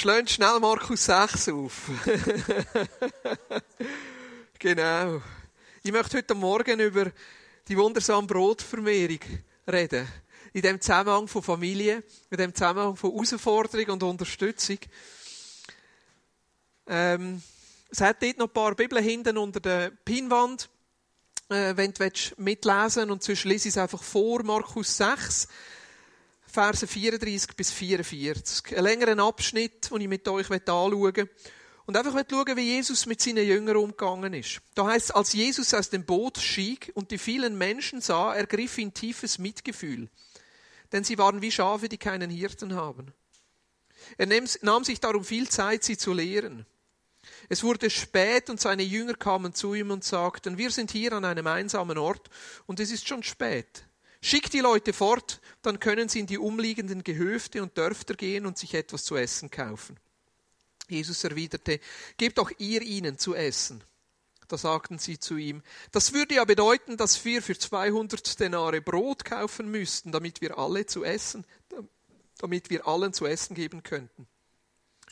Schlönt 0.00 0.30
schnell 0.30 0.58
Markus 0.60 1.04
6 1.04 1.50
auf. 1.50 1.90
genau. 4.58 5.20
Ich 5.82 5.92
möchte 5.92 6.16
heute 6.16 6.34
Morgen 6.34 6.80
über 6.80 7.12
die 7.68 7.76
wundersame 7.76 8.26
Brotvermehrung 8.26 9.18
reden. 9.70 10.08
In 10.54 10.62
dem 10.62 10.80
Zusammenhang 10.80 11.28
von 11.28 11.42
Familie, 11.42 12.02
in 12.30 12.38
dem 12.38 12.54
Zusammenhang 12.54 12.96
von 12.96 13.10
Herausforderung 13.10 13.90
und 13.90 14.02
Unterstützung. 14.02 14.78
Ähm, 16.86 17.42
es 17.90 18.00
hat 18.00 18.22
dort 18.22 18.38
noch 18.38 18.46
ein 18.46 18.54
paar 18.54 18.74
Bibeln 18.74 19.04
hinten 19.04 19.36
unter 19.36 19.60
der 19.60 19.90
Pinwand. 19.90 20.70
Äh, 21.50 21.76
wenn 21.76 21.92
du 21.92 22.10
mitlesen 22.38 23.02
willst, 23.02 23.10
und 23.10 23.22
sonst 23.22 23.44
lese 23.44 23.68
ich 23.68 23.74
es 23.74 23.78
einfach 23.78 24.02
vor, 24.02 24.42
Markus 24.44 24.96
6. 24.96 25.46
Verse 26.50 26.86
34 26.86 27.54
bis 27.56 27.70
44. 27.70 28.76
Ein 28.76 28.84
längerer 28.84 29.22
Abschnitt, 29.22 29.90
den 29.90 30.00
ich 30.00 30.08
mit 30.08 30.26
euch 30.26 30.50
anschauen 30.50 31.00
möchte. 31.00 31.28
Und 31.86 31.96
einfach 31.96 32.24
schauen, 32.28 32.56
wie 32.56 32.74
Jesus 32.74 33.06
mit 33.06 33.20
seinen 33.20 33.46
Jüngern 33.46 33.76
umgegangen 33.76 34.34
ist. 34.34 34.60
Da 34.74 34.86
heißt 34.86 35.14
als 35.14 35.32
Jesus 35.32 35.74
aus 35.74 35.90
dem 35.90 36.04
Boot 36.04 36.38
stieg 36.38 36.90
und 36.94 37.10
die 37.10 37.18
vielen 37.18 37.56
Menschen 37.56 38.00
sah, 38.00 38.34
ergriff 38.34 38.78
ihn 38.78 38.92
tiefes 38.92 39.38
Mitgefühl. 39.38 40.08
Denn 40.92 41.04
sie 41.04 41.18
waren 41.18 41.40
wie 41.40 41.52
Schafe, 41.52 41.88
die 41.88 41.98
keinen 41.98 42.30
Hirten 42.30 42.74
haben. 42.74 43.12
Er 44.18 44.26
nahm 44.62 44.84
sich 44.84 45.00
darum 45.00 45.24
viel 45.24 45.48
Zeit, 45.48 45.84
sie 45.84 45.96
zu 45.96 46.12
lehren. 46.12 46.66
Es 47.48 47.62
wurde 47.62 47.90
spät 47.90 48.50
und 48.50 48.60
seine 48.60 48.82
Jünger 48.82 49.14
kamen 49.14 49.54
zu 49.54 49.74
ihm 49.74 49.90
und 49.90 50.04
sagten, 50.04 50.58
wir 50.58 50.70
sind 50.70 50.90
hier 50.90 51.12
an 51.12 51.24
einem 51.24 51.46
einsamen 51.46 51.98
Ort 51.98 52.28
und 52.66 52.80
es 52.80 52.90
ist 52.90 53.06
schon 53.06 53.22
spät. 53.22 53.84
Schickt 54.22 54.52
die 54.52 54.60
Leute 54.60 54.92
fort, 54.92 55.40
dann 55.62 55.80
können 55.80 56.08
sie 56.08 56.20
in 56.20 56.26
die 56.26 56.38
umliegenden 56.38 57.02
Gehöfte 57.02 57.62
und 57.62 57.76
Dörfter 57.78 58.14
gehen 58.14 58.46
und 58.46 58.58
sich 58.58 58.74
etwas 58.74 59.04
zu 59.04 59.16
essen 59.16 59.50
kaufen. 59.50 59.96
Jesus 60.88 61.24
erwiderte, 61.24 61.80
gebt 62.18 62.38
auch 62.38 62.50
ihr 62.58 62.82
ihnen 62.82 63.18
zu 63.18 63.34
essen. 63.34 63.82
Da 64.48 64.58
sagten 64.58 64.98
sie 64.98 65.18
zu 65.18 65.36
ihm, 65.36 65.62
das 65.92 66.12
würde 66.12 66.34
ja 66.34 66.44
bedeuten, 66.44 66.96
dass 66.96 67.24
wir 67.24 67.40
für 67.40 67.56
200 67.56 68.40
Denare 68.40 68.80
Brot 68.80 69.24
kaufen 69.24 69.70
müssten, 69.70 70.10
damit 70.10 70.40
wir 70.40 70.58
alle 70.58 70.86
zu 70.86 71.04
essen, 71.04 71.46
damit 72.38 72.68
wir 72.68 72.86
allen 72.88 73.12
zu 73.12 73.26
essen 73.26 73.54
geben 73.54 73.82
könnten. 73.84 74.26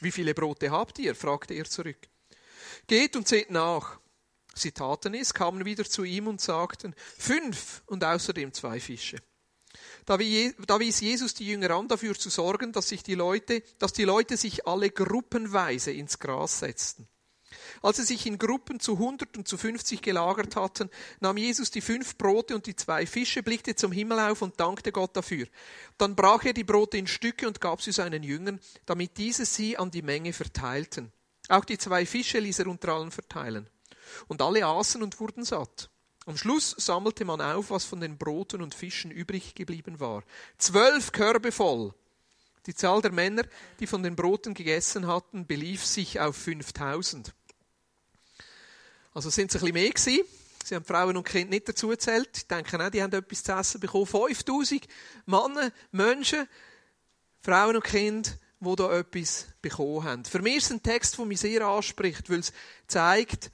Wie 0.00 0.10
viele 0.10 0.34
Brote 0.34 0.70
habt 0.70 0.98
ihr? 0.98 1.14
fragte 1.14 1.54
er 1.54 1.64
zurück. 1.66 1.98
Geht 2.88 3.16
und 3.16 3.28
seht 3.28 3.50
nach. 3.50 4.00
Sie 4.58 4.72
taten 4.72 5.14
es, 5.14 5.32
kamen 5.32 5.64
wieder 5.64 5.84
zu 5.84 6.04
ihm 6.04 6.26
und 6.26 6.40
sagten, 6.40 6.94
fünf 7.16 7.82
und 7.86 8.04
außerdem 8.04 8.52
zwei 8.52 8.80
Fische. 8.80 9.18
Da 10.06 10.18
wies 10.18 11.00
Jesus 11.00 11.34
die 11.34 11.46
Jünger 11.46 11.70
an, 11.70 11.88
dafür 11.88 12.18
zu 12.18 12.30
sorgen, 12.30 12.72
dass 12.72 12.88
sich 12.88 13.02
die 13.02 13.14
Leute, 13.14 13.62
dass 13.78 13.92
die 13.92 14.04
Leute 14.04 14.36
sich 14.36 14.66
alle 14.66 14.90
gruppenweise 14.90 15.92
ins 15.92 16.18
Gras 16.18 16.60
setzten. 16.60 17.06
Als 17.80 17.96
sie 17.96 18.04
sich 18.04 18.26
in 18.26 18.38
Gruppen 18.38 18.80
zu 18.80 18.98
hundert 18.98 19.36
und 19.36 19.48
zu 19.48 19.56
fünfzig 19.56 20.02
gelagert 20.02 20.56
hatten, 20.56 20.90
nahm 21.20 21.36
Jesus 21.36 21.70
die 21.70 21.80
fünf 21.80 22.16
Brote 22.16 22.54
und 22.54 22.66
die 22.66 22.76
zwei 22.76 23.06
Fische, 23.06 23.42
blickte 23.42 23.74
zum 23.74 23.92
Himmel 23.92 24.18
auf 24.18 24.42
und 24.42 24.58
dankte 24.60 24.92
Gott 24.92 25.16
dafür. 25.16 25.46
Dann 25.96 26.16
brach 26.16 26.44
er 26.44 26.52
die 26.52 26.64
Brote 26.64 26.98
in 26.98 27.06
Stücke 27.06 27.46
und 27.46 27.60
gab 27.60 27.80
sie 27.80 27.92
seinen 27.92 28.22
Jüngern, 28.22 28.60
damit 28.84 29.16
diese 29.16 29.46
sie 29.46 29.78
an 29.78 29.90
die 29.90 30.02
Menge 30.02 30.32
verteilten. 30.32 31.12
Auch 31.48 31.64
die 31.64 31.78
zwei 31.78 32.04
Fische 32.04 32.38
ließ 32.38 32.58
er 32.58 32.66
unter 32.66 32.92
allen 32.92 33.10
verteilen. 33.10 33.70
Und 34.26 34.42
alle 34.42 34.64
aßen 34.64 35.02
und 35.02 35.18
wurden 35.20 35.44
satt. 35.44 35.90
Am 36.26 36.36
Schluss 36.36 36.74
sammelte 36.76 37.24
man 37.24 37.40
auf, 37.40 37.70
was 37.70 37.84
von 37.84 38.00
den 38.00 38.18
Broten 38.18 38.60
und 38.60 38.74
Fischen 38.74 39.10
übrig 39.10 39.54
geblieben 39.54 39.98
war. 39.98 40.22
Zwölf 40.58 41.12
Körbe 41.12 41.52
voll. 41.52 41.94
Die 42.66 42.74
Zahl 42.74 43.00
der 43.00 43.12
Männer, 43.12 43.44
die 43.80 43.86
von 43.86 44.02
den 44.02 44.14
Broten 44.14 44.52
gegessen 44.52 45.06
hatten, 45.06 45.46
belief 45.46 45.86
sich 45.86 46.20
auf 46.20 46.36
5000. 46.36 47.32
Also 49.14 49.30
sind 49.30 49.50
es 49.50 49.56
ein 49.56 49.60
bisschen 49.60 49.74
mehr 49.74 49.90
gewesen. 49.90 50.20
Sie 50.64 50.74
haben 50.74 50.84
Frauen 50.84 51.16
und 51.16 51.26
Kinder 51.26 51.48
nicht 51.48 51.66
dazu 51.66 51.88
gezählt. 51.88 52.28
Ich 52.36 52.46
denke 52.46 52.78
auch, 52.84 52.90
die 52.90 53.02
haben 53.02 53.12
etwas 53.12 53.42
zu 53.42 53.52
essen 53.52 53.80
bekommen. 53.80 54.06
5000 54.06 54.86
Männer, 55.24 55.72
Menschen, 55.92 56.46
Frauen 57.40 57.76
und 57.76 57.84
Kinder, 57.84 58.30
die 58.60 58.76
da 58.76 58.98
etwas 58.98 59.46
bekommen 59.62 60.04
haben. 60.04 60.24
Für 60.26 60.42
mich 60.42 60.56
ist 60.56 60.64
es 60.66 60.70
ein 60.72 60.82
Text, 60.82 61.16
der 61.16 61.24
mich 61.24 61.40
sehr 61.40 61.62
anspricht, 61.62 62.28
weil 62.28 62.40
es 62.40 62.52
zeigt, 62.86 63.50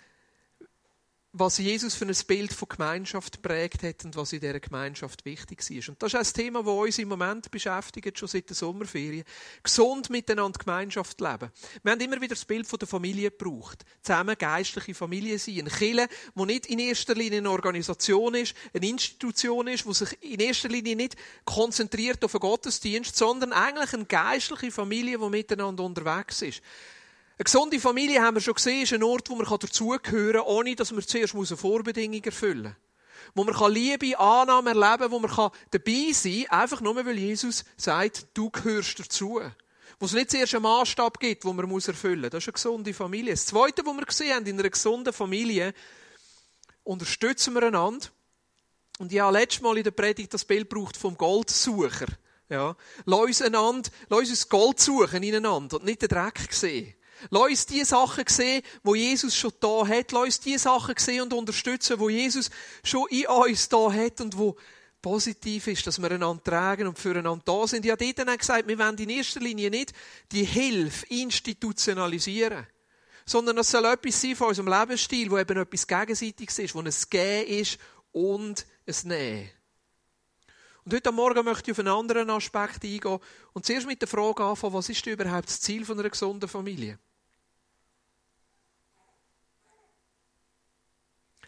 was 1.36 1.58
Jesus 1.58 1.96
für 1.96 2.06
ein 2.06 2.16
Bild 2.28 2.52
von 2.52 2.68
Gemeinschaft 2.68 3.42
prägt 3.42 3.82
hat 3.82 4.04
und 4.04 4.14
was 4.14 4.32
in 4.32 4.38
dieser 4.38 4.60
Gemeinschaft 4.60 5.24
wichtig 5.24 5.68
ist. 5.68 5.88
Und 5.88 6.00
das 6.00 6.12
ist 6.12 6.14
auch 6.14 6.20
das 6.20 6.32
Thema, 6.32 6.62
das 6.62 6.72
uns 6.72 6.98
im 7.00 7.08
Moment 7.08 7.50
beschäftigt, 7.50 8.16
schon 8.16 8.28
seit 8.28 8.48
der 8.48 8.54
Sommerferien. 8.54 9.24
Gesund 9.60 10.10
miteinander 10.10 10.56
Gemeinschaft 10.56 11.20
leben. 11.20 11.50
Wir 11.82 11.92
haben 11.92 12.00
immer 12.00 12.20
wieder 12.20 12.36
das 12.36 12.44
Bild 12.44 12.68
von 12.68 12.78
der 12.78 12.86
Familie 12.86 13.32
gebraucht. 13.32 13.84
Zusammen 14.00 14.38
geistliche 14.38 14.94
Familie 14.94 15.36
sein. 15.40 15.58
Eine 15.58 15.70
Kirche, 15.70 16.08
die 16.36 16.46
nicht 16.46 16.66
in 16.66 16.78
erster 16.78 17.16
Linie 17.16 17.38
eine 17.38 17.50
Organisation 17.50 18.36
ist, 18.36 18.54
eine 18.72 18.86
Institution 18.86 19.66
ist, 19.66 19.86
die 19.86 19.92
sich 19.92 20.22
in 20.22 20.38
erster 20.38 20.68
Linie 20.68 20.94
nicht 20.94 21.16
konzentriert 21.44 22.24
auf 22.24 22.30
den 22.30 22.40
Gottesdienst, 22.40 23.16
sondern 23.16 23.52
eigentlich 23.52 23.92
eine 23.92 24.04
geistliche 24.04 24.70
Familie, 24.70 25.18
die 25.18 25.28
miteinander 25.30 25.82
unterwegs 25.82 26.42
ist. 26.42 26.62
Eine 27.36 27.44
gesunde 27.44 27.80
Familie, 27.80 28.22
haben 28.22 28.36
wir 28.36 28.40
schon 28.40 28.54
gesehen, 28.54 28.82
ist 28.82 28.92
ein 28.92 29.02
Ort, 29.02 29.28
wo 29.28 29.34
man 29.34 29.46
dazugehören 29.46 30.34
kann, 30.34 30.46
ohne 30.46 30.76
dass 30.76 30.92
man 30.92 31.02
zuerst 31.02 31.34
eine 31.34 31.44
Vorbedingung 31.44 32.22
erfüllen 32.22 32.62
muss. 32.62 32.74
Wo 33.34 33.42
man 33.42 33.72
Liebe, 33.72 34.16
Annahme 34.18 34.70
erleben 34.70 34.98
kann, 34.98 35.10
wo 35.10 35.18
man 35.18 35.50
dabei 35.70 36.12
sein 36.12 36.44
kann, 36.48 36.60
einfach 36.60 36.80
nur, 36.80 36.94
weil 37.04 37.18
Jesus 37.18 37.64
sagt, 37.76 38.28
du 38.34 38.50
gehörst 38.50 39.00
dazu. 39.00 39.40
Wo 39.98 40.06
es 40.06 40.12
nicht 40.12 40.30
zuerst 40.30 40.54
einen 40.54 40.62
Maßstab 40.62 41.18
gibt, 41.18 41.42
den 41.42 41.56
man 41.56 41.68
erfüllen 41.68 42.20
muss. 42.20 42.30
Das 42.30 42.42
ist 42.42 42.48
eine 42.48 42.52
gesunde 42.52 42.94
Familie. 42.94 43.32
Das 43.32 43.46
Zweite, 43.46 43.84
was 43.84 43.96
wir 43.96 44.06
gesehen 44.06 44.34
haben, 44.34 44.46
in 44.46 44.58
einer 44.58 44.70
gesunden 44.70 45.12
Familie, 45.12 45.74
unterstützen 46.84 47.54
wir 47.54 47.64
einander. 47.64 48.06
Und 48.98 49.10
ja, 49.10 49.28
letztes 49.30 49.60
Mal 49.60 49.76
in 49.76 49.84
der 49.84 49.90
Predigt 49.90 50.32
das 50.32 50.44
Bild 50.44 50.68
braucht 50.68 50.96
vom 50.96 51.16
Goldsucher. 51.16 52.06
Ja. 52.48 52.76
Lass 53.06 53.20
uns 53.20 53.42
einander, 53.42 53.90
lass 54.08 54.28
uns 54.28 54.48
Gold 54.48 54.78
suchen 54.78 55.22
ineinander 55.22 55.76
und 55.76 55.84
nicht 55.84 56.02
den 56.02 56.08
Dreck 56.08 56.52
sehen. 56.52 56.94
Lass 57.30 57.48
uns 57.48 57.66
die 57.66 57.84
Sachen 57.84 58.24
sehen, 58.28 58.62
wo 58.82 58.94
Jesus 58.94 59.36
schon 59.36 59.52
da 59.60 59.86
hat. 59.86 60.12
Lass 60.12 60.24
uns 60.24 60.40
die 60.40 60.58
Sachen 60.58 60.94
sehen 60.98 61.22
und 61.22 61.32
unterstützen, 61.32 61.98
wo 61.98 62.08
Jesus 62.08 62.50
schon 62.82 63.08
in 63.10 63.26
uns 63.26 63.68
da 63.68 63.92
hat 63.92 64.20
und 64.20 64.36
wo 64.36 64.56
positiv 65.04 65.66
ist, 65.66 65.86
dass 65.86 66.00
wir 66.00 66.10
einander 66.10 66.42
tragen 66.42 66.86
und 66.86 66.98
füreinander 66.98 67.42
da 67.44 67.66
sind. 67.66 67.84
Ich 67.84 67.90
habe 67.90 68.14
dort 68.14 68.38
gesagt, 68.38 68.66
wir 68.66 68.78
wollen 68.78 68.96
in 68.96 69.10
erster 69.10 69.40
Linie 69.40 69.70
nicht 69.70 69.92
die 70.32 70.44
Hilfe 70.44 71.04
institutionalisieren, 71.06 72.66
sondern 73.26 73.58
es 73.58 73.70
soll 73.70 73.84
etwas 73.84 74.20
sein 74.20 74.34
von 74.34 74.48
unserem 74.48 74.68
Lebensstil, 74.68 75.30
wo 75.30 75.36
eben 75.36 75.58
etwas 75.58 75.86
Gegenseitiges 75.86 76.58
ist, 76.58 76.74
wo 76.74 76.80
ein 76.80 76.90
Gehen 77.10 77.46
ist 77.46 77.78
und 78.12 78.66
ein 78.86 79.08
Nehmen. 79.08 79.50
Und 80.84 80.92
heute 80.92 81.12
Morgen 81.12 81.44
möchte 81.46 81.70
ich 81.70 81.72
auf 81.72 81.78
einen 81.78 81.88
anderen 81.88 82.28
Aspekt 82.28 82.84
eingehen 82.84 83.18
und 83.54 83.64
zuerst 83.64 83.86
mit 83.86 84.02
der 84.02 84.08
Frage 84.08 84.44
anfangen, 84.44 84.74
was 84.74 84.90
ist 84.90 85.06
überhaupt 85.06 85.48
das 85.48 85.60
Ziel 85.60 85.84
von 85.84 85.98
einer 85.98 86.10
gesunden 86.10 86.48
Familie? 86.48 86.98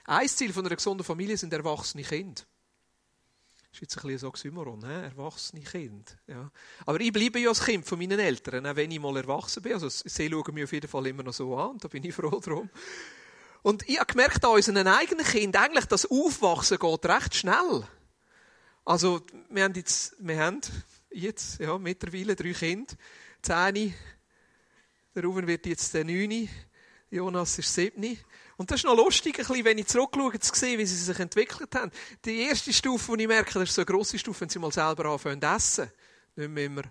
Ein 0.06 0.28
Ziel 0.28 0.52
von 0.52 0.64
einer 0.64 0.76
gesunden 0.76 1.04
Familie 1.04 1.36
sind 1.36 1.52
erwachsene 1.52 2.02
Kinder. 2.02 2.42
Das 3.72 3.72
ist 3.72 3.80
jetzt 3.82 3.96
ein 3.98 4.02
bisschen 4.04 4.18
so 4.20 4.28
Oxymoron, 4.28 4.86
he? 4.86 4.92
erwachsene 4.92 5.62
Kinder. 5.62 6.12
Ja. 6.26 6.50
Aber 6.86 6.98
ich 6.98 7.12
bleibe 7.12 7.38
ja 7.38 7.50
als 7.50 7.62
Kind 7.62 7.84
von 7.84 7.98
meinen 7.98 8.18
Eltern, 8.18 8.66
auch 8.66 8.76
wenn 8.76 8.90
ich 8.90 9.00
mal 9.00 9.16
erwachsen 9.18 9.62
bin. 9.62 9.74
Also 9.74 9.90
sie 9.90 10.30
schauen 10.30 10.54
mich 10.54 10.64
auf 10.64 10.72
jeden 10.72 10.88
Fall 10.88 11.06
immer 11.08 11.24
noch 11.24 11.34
so 11.34 11.54
an, 11.58 11.76
da 11.76 11.88
bin 11.88 12.04
ich 12.04 12.14
froh 12.14 12.40
drum. 12.40 12.70
Und 13.62 13.86
ich 13.86 13.98
habe 13.98 14.06
gemerkt 14.06 14.42
an 14.44 14.52
unseren 14.52 14.86
eigenen 14.86 15.26
Kind, 15.26 15.56
eigentlich 15.56 15.86
das 15.86 16.10
Aufwachsen 16.10 16.78
geht 16.78 17.04
recht 17.04 17.34
schnell. 17.34 17.86
Also, 18.86 19.20
wir 19.50 19.64
haben 19.64 19.74
jetzt, 19.74 20.14
wir 20.20 20.38
haben 20.38 20.60
jetzt, 21.10 21.58
ja, 21.58 21.76
mittlerweile 21.76 22.36
drei 22.36 22.52
Kinder. 22.52 22.94
Zehn, 23.42 23.92
der 25.12 25.24
Ruben 25.24 25.44
wird 25.48 25.66
jetzt 25.66 25.92
der 25.92 26.04
neun, 26.04 26.48
Jonas 27.10 27.58
ist 27.58 27.74
sieben. 27.74 28.16
Und 28.56 28.70
das 28.70 28.78
ist 28.78 28.84
noch 28.84 28.96
lustig, 28.96 29.40
ein 29.40 29.44
bisschen, 29.44 29.64
wenn 29.64 29.78
ich 29.78 29.88
zurückschaue, 29.88 30.38
zu 30.38 30.54
sehen, 30.54 30.78
wie 30.78 30.86
sie 30.86 30.94
sich 30.94 31.18
entwickelt 31.18 31.74
haben. 31.74 31.90
Die 32.24 32.42
erste 32.42 32.72
Stufe, 32.72 33.16
die 33.16 33.24
ich 33.24 33.28
merke, 33.28 33.54
das 33.54 33.70
ist 33.70 33.74
so 33.74 33.82
eine 33.82 33.86
grosse 33.86 34.20
Stufe, 34.20 34.42
wenn 34.42 34.50
sie 34.50 34.60
mal 34.60 34.70
selber 34.70 35.06
anfangen 35.06 35.40
zu 35.40 35.48
essen. 35.48 35.90
Nicht 36.36 36.50
mehr 36.50 36.66
immer. 36.66 36.82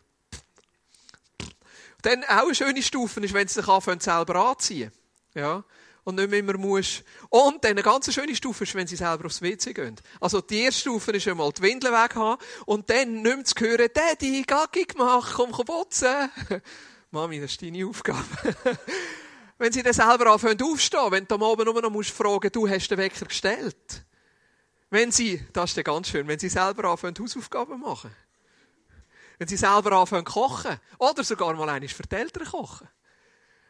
Dann 2.01 2.25
auch 2.25 2.43
eine 2.43 2.55
schöne 2.55 2.83
Stufe 2.83 3.21
ist, 3.21 3.33
wenn 3.33 3.47
sie 3.47 3.61
sich 3.61 3.67
anfangen 3.69 4.01
selber 4.01 4.35
anziehen. 4.49 4.91
Ja. 5.33 5.63
Und 6.05 6.15
nicht 6.15 6.29
mehr 6.29 6.39
immer 6.39 6.57
musst. 6.57 7.03
Und 7.29 7.65
eine 7.65 7.83
ganz 7.83 8.13
schöne 8.13 8.35
Stufe 8.35 8.63
ist, 8.63 8.75
wenn 8.75 8.87
sie 8.87 8.95
selber 8.95 9.25
aufs 9.25 9.41
WC 9.41 9.73
gehen. 9.73 9.95
Also 10.21 10.39
die 10.39 10.61
erste 10.61 10.81
Stufe 10.81 11.11
ist 11.11 11.27
einmal 11.27 11.51
die 11.51 11.63
Windeln 11.63 11.93
weg 11.93 12.15
haben 12.15 12.41
und 12.65 12.89
dann 12.89 13.21
nicht 13.21 13.35
mehr 13.35 13.43
zu 13.43 13.55
hören, 13.59 13.89
Daddy, 13.93 14.43
Gaggi 14.43 14.85
gemacht, 14.85 15.33
komm, 15.35 15.51
komm 15.51 15.65
putzen. 15.65 16.29
Mami, 17.11 17.41
das 17.41 17.51
ist 17.51 17.61
deine 17.61 17.85
Aufgabe. 17.85 18.23
wenn 19.57 19.71
sie 19.71 19.83
dann 19.83 19.93
selber 19.93 20.31
anfangen 20.31 20.61
aufstehen, 20.61 21.11
wenn 21.11 21.27
du 21.27 21.35
Abend 21.35 21.65
nur 21.65 21.81
noch 21.81 21.89
musst 21.89 22.11
fragen, 22.11 22.51
du 22.51 22.69
hast 22.69 22.89
den 22.89 22.97
Wecker 22.97 23.25
gestellt. 23.25 24.05
Wenn 24.89 25.11
sie, 25.11 25.45
das 25.53 25.71
ist 25.71 25.77
dann 25.77 25.83
ganz 25.83 26.09
schön, 26.09 26.27
wenn 26.27 26.39
sie 26.39 26.49
selber 26.49 26.89
anfangen 26.89 27.15
Hausaufgaben 27.19 27.79
machen. 27.79 28.11
Wenn 29.37 29.47
sie 29.47 29.57
selber 29.57 29.93
anfangen 29.93 30.25
kochen. 30.25 30.79
Oder 30.99 31.23
sogar 31.23 31.53
mal 31.53 31.69
einmal 31.69 31.89
für 31.89 32.03
die 32.03 32.15
Eltern 32.15 32.45
kochen. 32.45 32.87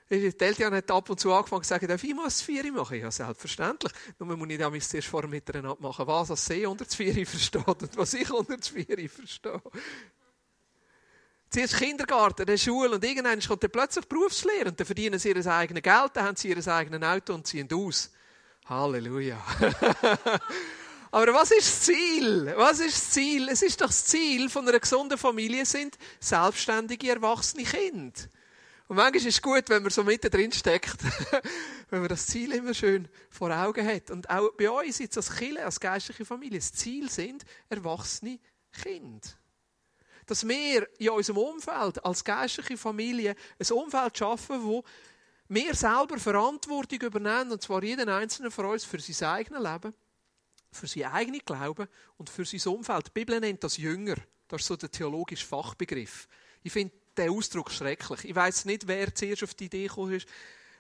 Die 0.09 0.39
Eltern 0.39 0.75
haben 0.75 0.89
ab 0.89 1.09
und 1.09 1.19
zu 1.19 1.33
angefangen 1.33 1.63
zu 1.63 1.69
sagen, 1.69 1.87
darf 1.87 2.03
ich 2.03 2.13
mal 2.13 2.25
das 2.25 2.41
Vieri 2.41 2.69
machen? 2.69 2.99
Ja, 2.99 3.09
selbstverständlich. 3.09 3.91
Nur 4.19 4.37
muss 4.37 4.49
ich 4.49 4.59
dann 4.59 4.79
zuerst 4.79 5.07
vorher 5.07 5.29
miteinander 5.29 5.71
abmachen, 5.71 6.05
was 6.05 6.29
als 6.29 6.45
sie 6.45 6.65
unter 6.65 6.85
das 6.85 6.93
Vieri 6.93 7.25
versteht 7.25 7.67
und 7.67 7.97
was 7.97 8.13
ich 8.13 8.29
unter 8.31 8.55
das 8.55 8.67
Vieri 8.67 9.07
verstehe. 9.07 9.61
Zuerst 11.49 11.77
Kindergarten, 11.77 12.45
dann 12.45 12.57
Schule 12.57 12.91
und 12.91 13.03
irgendwann 13.03 13.39
kommt 13.39 13.63
dann 13.63 13.71
plötzlich 13.71 14.05
Berufslehre 14.05 14.69
und 14.69 14.79
dann 14.79 14.85
verdienen 14.85 15.17
sie 15.17 15.29
ihr 15.29 15.45
eigenes 15.47 15.81
Geld, 15.81 16.11
dann 16.13 16.25
haben 16.25 16.35
sie 16.35 16.49
ihr 16.49 16.67
eigenes 16.67 17.01
Auto 17.01 17.33
und 17.33 17.47
ziehen 17.47 17.67
aus. 17.73 18.11
Halleluja. 18.65 19.37
Aber 21.11 21.33
was 21.33 21.51
ist 21.51 21.67
das 21.67 21.81
Ziel? 21.81 22.53
Was 22.57 22.79
ist 22.79 22.95
das 22.95 23.11
Ziel? 23.11 23.47
Es 23.49 23.61
ist 23.61 23.79
doch 23.79 23.87
das 23.87 24.05
Ziel 24.05 24.49
von 24.49 24.67
einer 24.67 24.79
gesunden 24.79 25.17
Familie 25.17 25.65
sind 25.65 25.97
selbstständige, 26.19 27.09
erwachsene 27.09 27.63
Kinder. 27.63 28.19
Und 28.87 28.97
manchmal 28.97 29.15
ist 29.15 29.25
es 29.25 29.41
gut, 29.41 29.67
wenn 29.69 29.81
man 29.81 29.91
so 29.91 30.03
mittendrin 30.03 30.51
steckt, 30.51 30.97
wenn 31.89 32.01
man 32.01 32.09
das 32.09 32.27
Ziel 32.27 32.51
immer 32.51 32.73
schön 32.73 33.07
vor 33.29 33.49
Augen 33.49 33.85
hat. 33.85 34.11
Und 34.11 34.29
auch 34.29 34.51
bei 34.53 34.69
uns 34.69 34.99
jetzt 34.99 35.17
als 35.17 35.35
Kirche, 35.35 35.65
als 35.65 35.79
geistliche 35.79 36.23
Familie, 36.23 36.59
das 36.59 36.71
Ziel 36.71 37.09
sind 37.09 37.43
erwachsene 37.67 38.39
Kinder. 38.71 39.27
Dass 40.27 40.47
wir 40.47 40.87
in 40.99 41.09
unserem 41.09 41.37
Umfeld 41.37 42.03
als 42.05 42.23
geistliche 42.23 42.77
Familie 42.77 43.35
ein 43.59 43.75
Umfeld 43.75 44.17
schaffen, 44.17 44.63
wo 44.63 44.83
wir 45.47 45.73
selber 45.73 46.17
Verantwortung 46.19 47.01
übernehmen, 47.01 47.53
und 47.53 47.61
zwar 47.61 47.83
jeden 47.83 48.09
einzelnen 48.09 48.51
von 48.51 48.65
uns 48.65 48.83
für 48.83 48.99
sein 48.99 49.29
eigenes 49.29 49.63
Leben, 49.63 49.93
für 50.71 50.87
sein 50.87 51.05
eigenes 51.05 51.45
Glauben 51.45 51.87
und 52.17 52.29
für 52.29 52.45
sein 52.45 52.73
Umfeld. 52.73 53.07
Die 53.07 53.11
Bibel 53.11 53.39
nennt 53.39 53.63
das 53.63 53.77
Jünger. 53.77 54.15
Das 54.47 54.61
ist 54.61 54.67
so 54.67 54.75
der 54.75 54.91
theologische 54.91 55.45
Fachbegriff. 55.45 56.27
Ich 56.61 56.71
finde 56.71 56.93
den 57.17 57.29
Ausdruck 57.29 57.71
schrecklich. 57.71 58.25
Ich 58.25 58.35
weiß 58.35 58.65
nicht, 58.65 58.87
wer 58.87 59.13
zuerst 59.13 59.43
auf 59.43 59.53
die 59.53 59.65
Idee 59.65 59.87
gekommen 59.87 60.13
ist, 60.13 60.27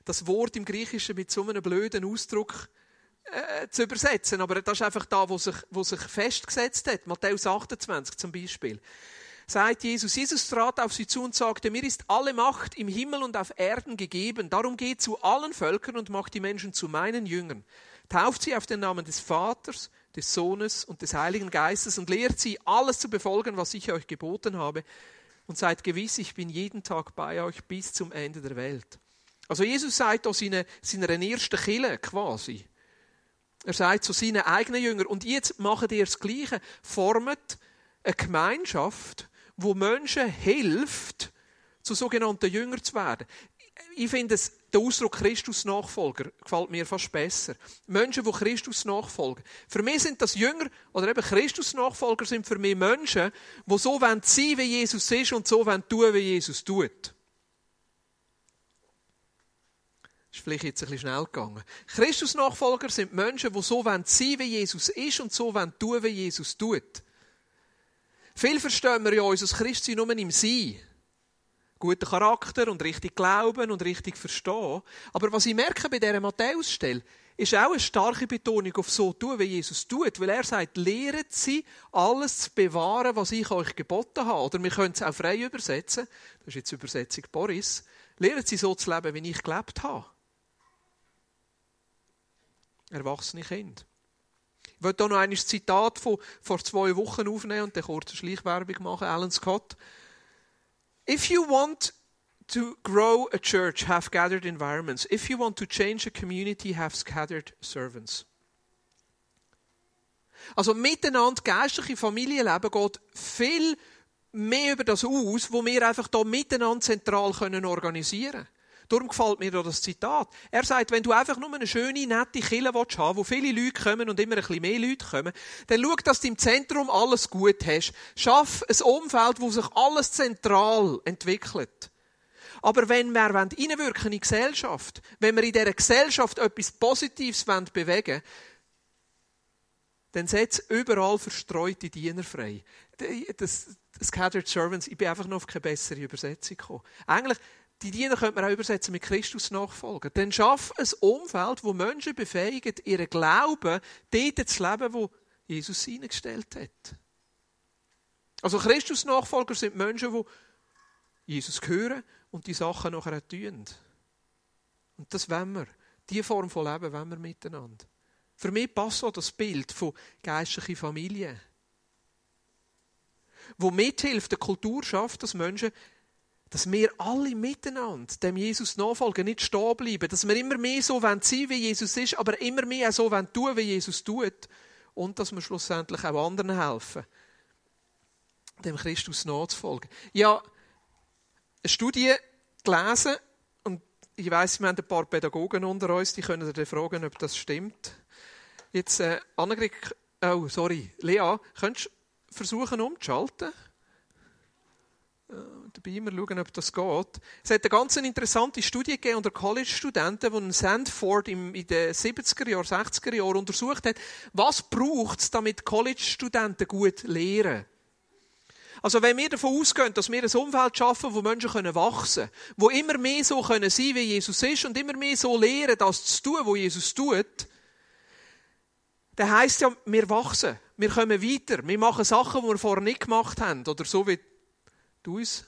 das 0.05 0.27
Wort 0.27 0.55
im 0.55 0.65
Griechischen 0.65 1.15
mit 1.15 1.31
so 1.31 1.47
einem 1.47 1.61
blöden 1.61 2.05
Ausdruck 2.05 2.69
äh, 3.25 3.67
zu 3.69 3.83
übersetzen. 3.83 4.41
Aber 4.41 4.61
das 4.61 4.79
ist 4.79 4.81
einfach 4.83 5.05
da, 5.05 5.27
wo 5.27 5.37
sich, 5.37 5.55
wo 5.71 5.83
sich 5.83 5.99
festgesetzt 5.99 6.87
hat. 6.91 7.07
Matthäus 7.07 7.47
28 7.47 8.17
zum 8.17 8.31
Beispiel 8.31 8.79
sagt 9.47 9.83
Jesus, 9.83 10.15
Jesus 10.15 10.47
trat 10.47 10.79
auf 10.79 10.93
sie 10.93 11.07
zu 11.07 11.23
und 11.23 11.35
sagte, 11.35 11.69
mir 11.69 11.83
ist 11.83 12.03
alle 12.07 12.33
Macht 12.33 12.75
im 12.75 12.87
Himmel 12.87 13.23
und 13.23 13.37
auf 13.37 13.53
Erden 13.57 13.97
gegeben. 13.97 14.49
Darum 14.49 14.77
geht 14.77 15.01
zu 15.01 15.21
allen 15.21 15.53
Völkern 15.53 15.97
und 15.97 16.09
macht 16.09 16.33
die 16.33 16.39
Menschen 16.39 16.73
zu 16.73 16.87
meinen 16.87 17.25
Jüngern. 17.25 17.63
Tauft 18.09 18.43
sie 18.43 18.55
auf 18.55 18.65
den 18.65 18.79
Namen 18.79 19.05
des 19.05 19.19
Vaters, 19.19 19.89
des 20.15 20.33
Sohnes 20.33 20.85
und 20.85 21.01
des 21.01 21.13
Heiligen 21.13 21.49
Geistes 21.49 21.97
und 21.97 22.09
lehrt 22.09 22.39
sie, 22.39 22.59
alles 22.65 22.99
zu 22.99 23.09
befolgen, 23.09 23.57
was 23.57 23.73
ich 23.73 23.91
euch 23.91 24.07
geboten 24.07 24.57
habe. 24.57 24.83
Und 25.47 25.57
seid 25.57 25.83
gewiss, 25.83 26.17
ich 26.17 26.33
bin 26.33 26.49
jeden 26.49 26.83
Tag 26.83 27.15
bei 27.15 27.41
euch 27.43 27.63
bis 27.65 27.93
zum 27.93 28.11
Ende 28.11 28.41
der 28.41 28.55
Welt. 28.55 28.99
Also 29.47 29.63
Jesus 29.63 29.95
sagt 29.95 30.25
da 30.25 30.33
seine, 30.33 30.65
seiner 30.81 31.09
ersten 31.09 31.57
Kille 31.57 31.97
quasi. 31.99 32.65
Er 33.63 33.73
sagt 33.73 34.03
zu 34.03 34.13
seinen 34.13 34.41
eigenen 34.41 34.81
Jüngern, 34.81 35.05
und 35.05 35.23
jetzt 35.23 35.59
macht 35.59 35.91
ihr 35.91 36.05
das 36.05 36.19
Gleiche, 36.19 36.61
formt 36.81 37.57
eine 38.03 38.13
Gemeinschaft, 38.13 39.29
wo 39.57 39.73
Menschen 39.73 40.27
hilft, 40.27 41.31
zu 41.81 41.93
sogenannten 41.93 42.51
Jünger 42.51 42.81
zu 42.81 42.95
werden. 42.95 43.27
Ich 43.95 44.09
finde 44.09 44.37
der 44.75 44.81
Ausdruck 44.81 45.13
Christus-Nachfolger 45.13 46.31
gefällt 46.43 46.69
mir 46.69 46.85
fast 46.85 47.09
besser. 47.11 47.55
Menschen, 47.87 48.25
die 48.25 48.31
Christus 48.31 48.83
nachfolgen. 48.83 49.43
Für 49.69 49.83
mich 49.83 50.03
sind 50.03 50.21
das 50.21 50.35
Jünger, 50.35 50.69
oder 50.91 51.07
eben 51.07 51.21
Christus-Nachfolger 51.21 52.25
sind 52.25 52.45
für 52.45 52.57
mich 52.57 52.75
Menschen, 52.75 53.31
die 53.65 53.77
so 53.77 53.97
sein 53.97 54.21
wollen 54.21 54.57
wie 54.57 54.63
Jesus 54.63 55.11
ist 55.11 55.31
und 55.31 55.47
so 55.47 55.63
tun 55.63 55.77
wollen 55.89 56.13
wie 56.13 56.19
Jesus 56.19 56.63
tut. 56.63 57.13
Ist 60.33 60.43
vielleicht 60.43 60.65
jetzt 60.65 60.83
ein 60.83 60.89
bisschen 60.89 61.09
schnell 61.09 61.23
gegangen. 61.23 61.63
Christus-Nachfolger 61.87 62.89
sind 62.89 63.13
Menschen, 63.13 63.53
die 63.53 63.61
so 63.61 63.81
sein 63.81 64.03
wollen 64.03 64.39
wie 64.39 64.43
Jesus 64.43 64.89
ist 64.89 65.19
und 65.21 65.31
so 65.31 65.53
tun 65.53 65.71
wollen 65.79 66.03
wie 66.03 66.09
Jesus 66.09 66.57
tut. 66.57 67.01
Viel 68.35 68.59
verstehen 68.59 69.05
wir 69.05 69.13
ja 69.13 69.21
uns 69.21 69.41
als 69.41 69.53
Christen 69.53 69.95
nur 69.95 70.09
im 70.09 70.31
Sein. 70.31 70.75
Guten 71.85 72.09
Charakter 72.09 72.71
und 72.71 72.83
richtig 72.83 73.15
glauben 73.15 73.69
und 73.69 73.83
richtig 73.83 74.17
verstehen. 74.17 74.81
Aber 75.13 75.31
was 75.31 75.45
ich 75.45 75.53
merke 75.53 75.87
bei 75.87 75.99
dieser 75.99 76.19
Matthäusstelle, 76.19 77.03
ist 77.37 77.53
auch 77.53 77.69
eine 77.69 77.79
starke 77.79 78.25
Betonung 78.25 78.75
auf 78.77 78.89
so 78.89 79.13
tun, 79.13 79.37
wie 79.37 79.43
Jesus 79.43 79.87
tut. 79.87 80.19
Weil 80.19 80.29
er 80.29 80.43
sagt, 80.43 80.77
lehret 80.77 81.31
sie, 81.31 81.63
alles 81.91 82.39
zu 82.39 82.49
bewahren, 82.55 83.15
was 83.15 83.31
ich 83.31 83.51
euch 83.51 83.75
geboten 83.75 84.25
habe. 84.25 84.39
Oder 84.39 84.63
wir 84.63 84.71
können 84.71 84.93
es 84.93 85.03
auch 85.03 85.13
frei 85.13 85.37
übersetzen. 85.37 86.07
Das 86.39 86.47
ist 86.47 86.55
jetzt 86.55 86.71
die 86.71 86.75
Übersetzung 86.75 87.25
Boris. 87.31 87.83
Lehret 88.17 88.47
sie 88.47 88.57
so 88.57 88.73
zu 88.73 88.89
leben, 88.89 89.13
wie 89.13 89.29
ich 89.29 89.43
gelebt 89.43 89.83
habe. 89.83 90.05
Erwachsene 92.89 93.43
Kinder. 93.43 93.83
Ich 94.79 94.83
will 94.83 94.95
hier 94.97 95.07
noch 95.07 95.17
ein 95.17 95.35
Zitat 95.35 95.99
von 95.99 96.17
vor 96.41 96.63
zwei 96.63 96.95
Wochen 96.95 97.27
aufnehmen 97.27 97.65
und 97.65 97.75
dann 97.75 97.83
kurze 97.83 98.15
Schleichwerbung 98.15 98.81
machen. 98.81 99.05
Alan 99.05 99.29
Scott. 99.29 99.77
If 101.07 101.29
you 101.29 101.47
want 101.47 101.93
to 102.47 102.75
grow 102.83 103.27
a 103.31 103.37
church, 103.37 103.85
have 103.87 104.11
gathered 104.11 104.45
environments. 104.45 105.05
If 105.09 105.29
you 105.29 105.37
want 105.37 105.57
to 105.57 105.65
change 105.65 106.07
a 106.07 106.11
community, 106.11 106.73
have 106.73 106.95
scattered 106.95 107.53
servants. 107.61 108.25
Also 110.55 110.73
miteinander 110.73 111.41
geistliche 111.43 111.97
Familienleben 111.97 112.69
geht 112.69 112.99
viel 113.13 113.77
mehr 114.31 114.73
über 114.73 114.83
das 114.83 115.03
aus, 115.03 115.51
wo 115.51 115.65
wir 115.65 115.87
einfach 115.87 116.07
da 116.07 116.23
miteinander 116.23 116.81
zentral 116.81 117.31
können 117.31 117.65
organisieren 117.65 118.31
können. 118.31 118.54
Darum 118.89 119.07
gefällt 119.07 119.39
mir 119.39 119.51
das 119.51 119.81
Zitat. 119.81 120.27
Er 120.51 120.63
sagt, 120.63 120.91
wenn 120.91 121.03
du 121.03 121.11
einfach 121.11 121.37
nur 121.37 121.53
eine 121.53 121.67
schöne, 121.67 122.05
nette 122.05 122.39
Kille 122.39 122.73
willst, 122.73 122.97
wo 122.97 123.23
viele 123.23 123.51
Leute 123.51 123.81
kommen 123.81 124.09
und 124.09 124.19
immer 124.19 124.35
ein 124.35 124.41
bisschen 124.41 124.61
mehr 124.61 124.79
Leute 124.79 125.05
kommen, 125.05 125.33
dann 125.67 125.83
schau, 125.83 125.95
dass 126.03 126.19
du 126.21 126.27
im 126.27 126.37
Zentrum 126.37 126.89
alles 126.89 127.29
gut 127.29 127.65
hast. 127.65 127.93
Schaff 128.15 128.63
ein 128.69 128.81
Umfeld, 128.83 129.39
wo 129.39 129.49
sich 129.49 129.65
alles 129.73 130.11
zentral 130.11 130.99
entwickelt. 131.05 131.91
Aber 132.61 132.89
wenn 132.89 133.11
wir 133.11 133.21
reinwirken 133.21 134.05
in 134.05 134.11
die 134.11 134.19
Gesellschaft, 134.19 135.01
wenn 135.19 135.35
wir 135.35 135.43
in 135.43 135.51
dieser 135.51 135.73
Gesellschaft 135.73 136.39
etwas 136.39 136.71
Positives 136.71 137.45
bewegen 137.45 138.07
wollen, 138.07 138.21
dann 140.13 140.27
setzt 140.27 140.71
überall 140.71 141.19
verstreute 141.19 141.89
Diener 141.89 142.23
frei. 142.23 142.63
Das, 143.37 143.75
das 143.99 144.07
Scattered 144.07 144.47
Servants, 144.47 144.87
ich 144.87 144.97
bin 144.97 145.09
einfach 145.09 145.27
noch 145.27 145.37
auf 145.37 145.47
keine 145.47 145.61
bessere 145.61 145.99
Übersetzung 145.99 146.55
gekommen. 146.55 146.81
Eigentlich, 147.05 147.37
die 147.85 147.91
Diener 147.91 148.15
könnte 148.15 148.41
man 148.41 148.45
auch 148.45 148.53
übersetzen 148.53 148.91
mit 148.93 149.03
Christus 149.03 149.51
nachfolgen. 149.51 150.09
Dann 150.15 150.31
schaff 150.31 150.73
ein 150.75 150.87
Umfeld, 151.01 151.63
wo 151.63 151.71
Menschen 151.71 152.15
befähigen, 152.15 152.73
ihren 152.83 153.07
Glauben 153.07 153.79
dort 154.09 154.49
zu 154.49 154.63
leben, 154.63 154.93
wo 154.93 155.11
Jesus 155.45 155.83
hineingestellt 155.83 156.55
hat. 156.55 156.95
Also 158.41 158.57
Christus 158.57 159.05
Nachfolger 159.05 159.53
sind 159.53 159.75
Menschen, 159.75 160.11
die 160.11 160.23
Jesus 161.31 161.61
hören 161.61 162.03
und 162.31 162.47
die 162.47 162.55
Sachen 162.55 162.93
nachher 162.93 163.25
tun. 163.27 163.65
Und 164.97 165.13
das 165.13 165.29
wollen 165.29 165.53
wir. 165.53 165.67
Diese 166.09 166.23
Form 166.23 166.49
von 166.49 166.65
Leben 166.65 166.91
wollen 166.91 167.09
wir 167.09 167.19
miteinander. 167.19 167.85
Für 168.35 168.49
mich 168.49 168.73
passt 168.73 169.03
auch 169.03 169.11
das 169.11 169.31
Bild 169.31 169.71
von 169.71 169.93
geistlicher 170.23 170.75
Familie. 170.75 171.39
Wo 173.59 173.69
mithilft, 173.69 174.31
eine 174.31 174.39
Kultur 174.39 174.83
schafft, 174.83 175.21
dass 175.21 175.35
Menschen 175.35 175.71
dass 176.55 176.71
wir 176.71 176.89
alle 176.99 177.35
miteinander 177.35 178.15
dem 178.23 178.37
Jesus 178.37 178.77
nachfolgen, 178.77 179.25
nicht 179.25 179.41
stehen 179.41 179.75
bleiben, 179.75 180.07
dass 180.07 180.25
wir 180.25 180.37
immer 180.37 180.57
mehr 180.57 180.81
so 180.81 181.01
sein 181.01 181.19
wollen, 181.21 181.49
wie 181.49 181.55
Jesus 181.55 181.97
ist, 181.97 182.17
aber 182.17 182.41
immer 182.41 182.65
mehr 182.65 182.93
so 182.93 183.09
tun 183.09 183.25
wollen, 183.33 183.57
wie 183.57 183.61
Jesus 183.63 184.05
tut. 184.05 184.47
Und 184.93 185.19
dass 185.19 185.33
wir 185.33 185.41
schlussendlich 185.41 186.05
auch 186.05 186.25
anderen 186.25 186.57
helfen, 186.57 187.05
dem 188.63 188.77
Christus 188.77 189.25
nachzufolgen. 189.25 189.89
Ja, 190.13 190.41
eine 191.61 191.69
Studie 191.69 192.13
gelesen, 192.63 193.17
und 193.65 193.81
ich 194.15 194.31
weiss, 194.31 194.61
wir 194.61 194.69
haben 194.69 194.77
ein 194.77 194.87
paar 194.87 195.07
Pädagogen 195.07 195.65
unter 195.65 195.93
uns, 195.93 196.13
die 196.13 196.21
können 196.21 196.53
dir 196.53 196.65
fragen, 196.65 197.03
ob 197.03 197.19
das 197.19 197.35
stimmt. 197.35 197.97
Jetzt, 198.71 199.01
äh, 199.01 199.19
Annegret, 199.35 199.73
oh, 200.23 200.47
sorry, 200.47 200.89
Lea, 200.99 201.35
könntest 201.59 201.87
du 201.87 202.33
versuchen 202.33 202.79
umzuschalten? 202.79 203.51
Dabei 205.27 205.91
immer 205.91 206.11
schauen, 206.11 206.39
ob 206.39 206.53
das 206.53 206.71
geht. 206.71 207.07
Es 207.43 207.49
hat 207.49 207.63
eine 207.63 207.69
ganz 207.69 207.95
interessante 207.97 208.61
Studie 208.61 208.91
gegeben 208.91 209.17
unter 209.17 209.31
College-Studenten, 209.31 210.47
die 210.47 210.53
Sandford 210.53 211.27
in 211.27 211.53
den 211.53 211.93
70er 211.93 212.49
Jahren, 212.49 212.65
60er 212.65 213.15
Jahren 213.15 213.37
untersucht 213.37 213.85
hat, 213.85 213.95
was 214.33 214.61
braucht 214.61 215.19
es, 215.19 215.31
damit 215.31 215.65
College-Studenten 215.65 216.67
gut 216.67 217.03
lehren. 217.03 217.65
Also 218.81 219.01
wenn 219.01 219.17
wir 219.17 219.29
davon 219.29 219.59
ausgehen, 219.59 219.93
dass 219.95 220.11
wir 220.11 220.21
ein 220.21 220.31
Umfeld 220.39 220.77
schaffen, 220.77 221.13
wo 221.13 221.21
Menschen 221.23 221.51
wachsen 221.73 222.25
können, 222.25 222.31
wo 222.57 222.69
immer 222.69 222.97
mehr 222.99 223.23
so 223.23 223.41
können 223.41 223.71
sein, 223.71 223.95
wie 223.95 224.01
Jesus 224.01 224.43
ist 224.43 224.65
und 224.65 224.77
immer 224.77 224.95
mehr 224.95 225.17
so 225.17 225.35
lehren, 225.37 225.75
das 225.77 226.05
zu 226.05 226.21
tun, 226.21 226.41
was 226.43 226.57
Jesus 226.57 226.93
tut, 226.93 227.47
dann 229.15 229.31
heisst 229.31 229.61
ja, 229.61 229.75
wir 229.85 230.09
wachsen, 230.09 230.59
wir 230.77 230.89
kommen 230.89 231.21
weiter, 231.23 231.65
wir 231.65 231.79
machen 231.79 232.03
Sachen, 232.03 232.41
die 232.41 232.47
wir 232.47 232.57
vorher 232.59 232.83
nicht 232.83 232.99
gemacht 232.99 233.41
haben, 233.41 233.65
oder 233.65 233.85
so 233.85 234.05
wie 234.05 234.19
du 235.05 235.17
uns 235.17 235.45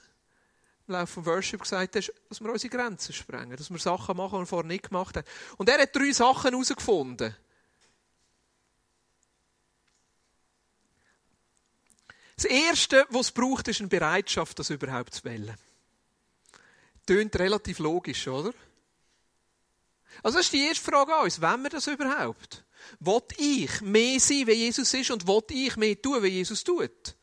im 0.86 0.94
Laufe 0.94 1.14
von 1.14 1.26
Worship 1.26 1.60
gesagt 1.60 1.96
hast, 1.96 2.12
dass 2.28 2.40
wir 2.40 2.50
unsere 2.50 2.74
Grenzen 2.74 3.12
sprengen, 3.12 3.56
dass 3.56 3.70
wir 3.70 3.78
Sachen 3.78 4.16
machen, 4.16 4.36
die 4.36 4.42
wir 4.42 4.46
vorher 4.46 4.66
nicht 4.66 4.88
gemacht 4.88 5.16
haben. 5.16 5.26
Und 5.58 5.68
er 5.68 5.82
hat 5.82 5.94
drei 5.94 6.12
Sachen 6.12 6.50
herausgefunden. 6.50 7.36
Das 12.36 12.44
Erste, 12.44 13.06
was 13.10 13.26
es 13.26 13.32
braucht, 13.32 13.68
ist 13.68 13.80
eine 13.80 13.88
Bereitschaft, 13.88 14.58
das 14.58 14.70
überhaupt 14.70 15.12
zu 15.12 15.24
wählen. 15.24 15.56
Tönt 17.04 17.36
relativ 17.36 17.80
logisch, 17.80 18.28
oder? 18.28 18.54
Also 20.22 20.38
das 20.38 20.46
ist 20.46 20.52
die 20.52 20.66
erste 20.66 20.84
Frage 20.84 21.14
an 21.14 21.24
uns. 21.24 21.40
Wollen 21.40 21.62
wir 21.62 21.70
das 21.70 21.86
überhaupt? 21.86 22.64
Will 23.00 23.22
ich 23.38 23.80
mehr 23.80 24.20
sein, 24.20 24.46
wie 24.46 24.52
Jesus 24.52 24.94
ist 24.94 25.10
und 25.10 25.26
will 25.26 25.42
ich 25.50 25.76
mehr 25.76 26.00
tun, 26.00 26.22
wie 26.22 26.28
Jesus 26.28 26.64
tut? 26.64 27.17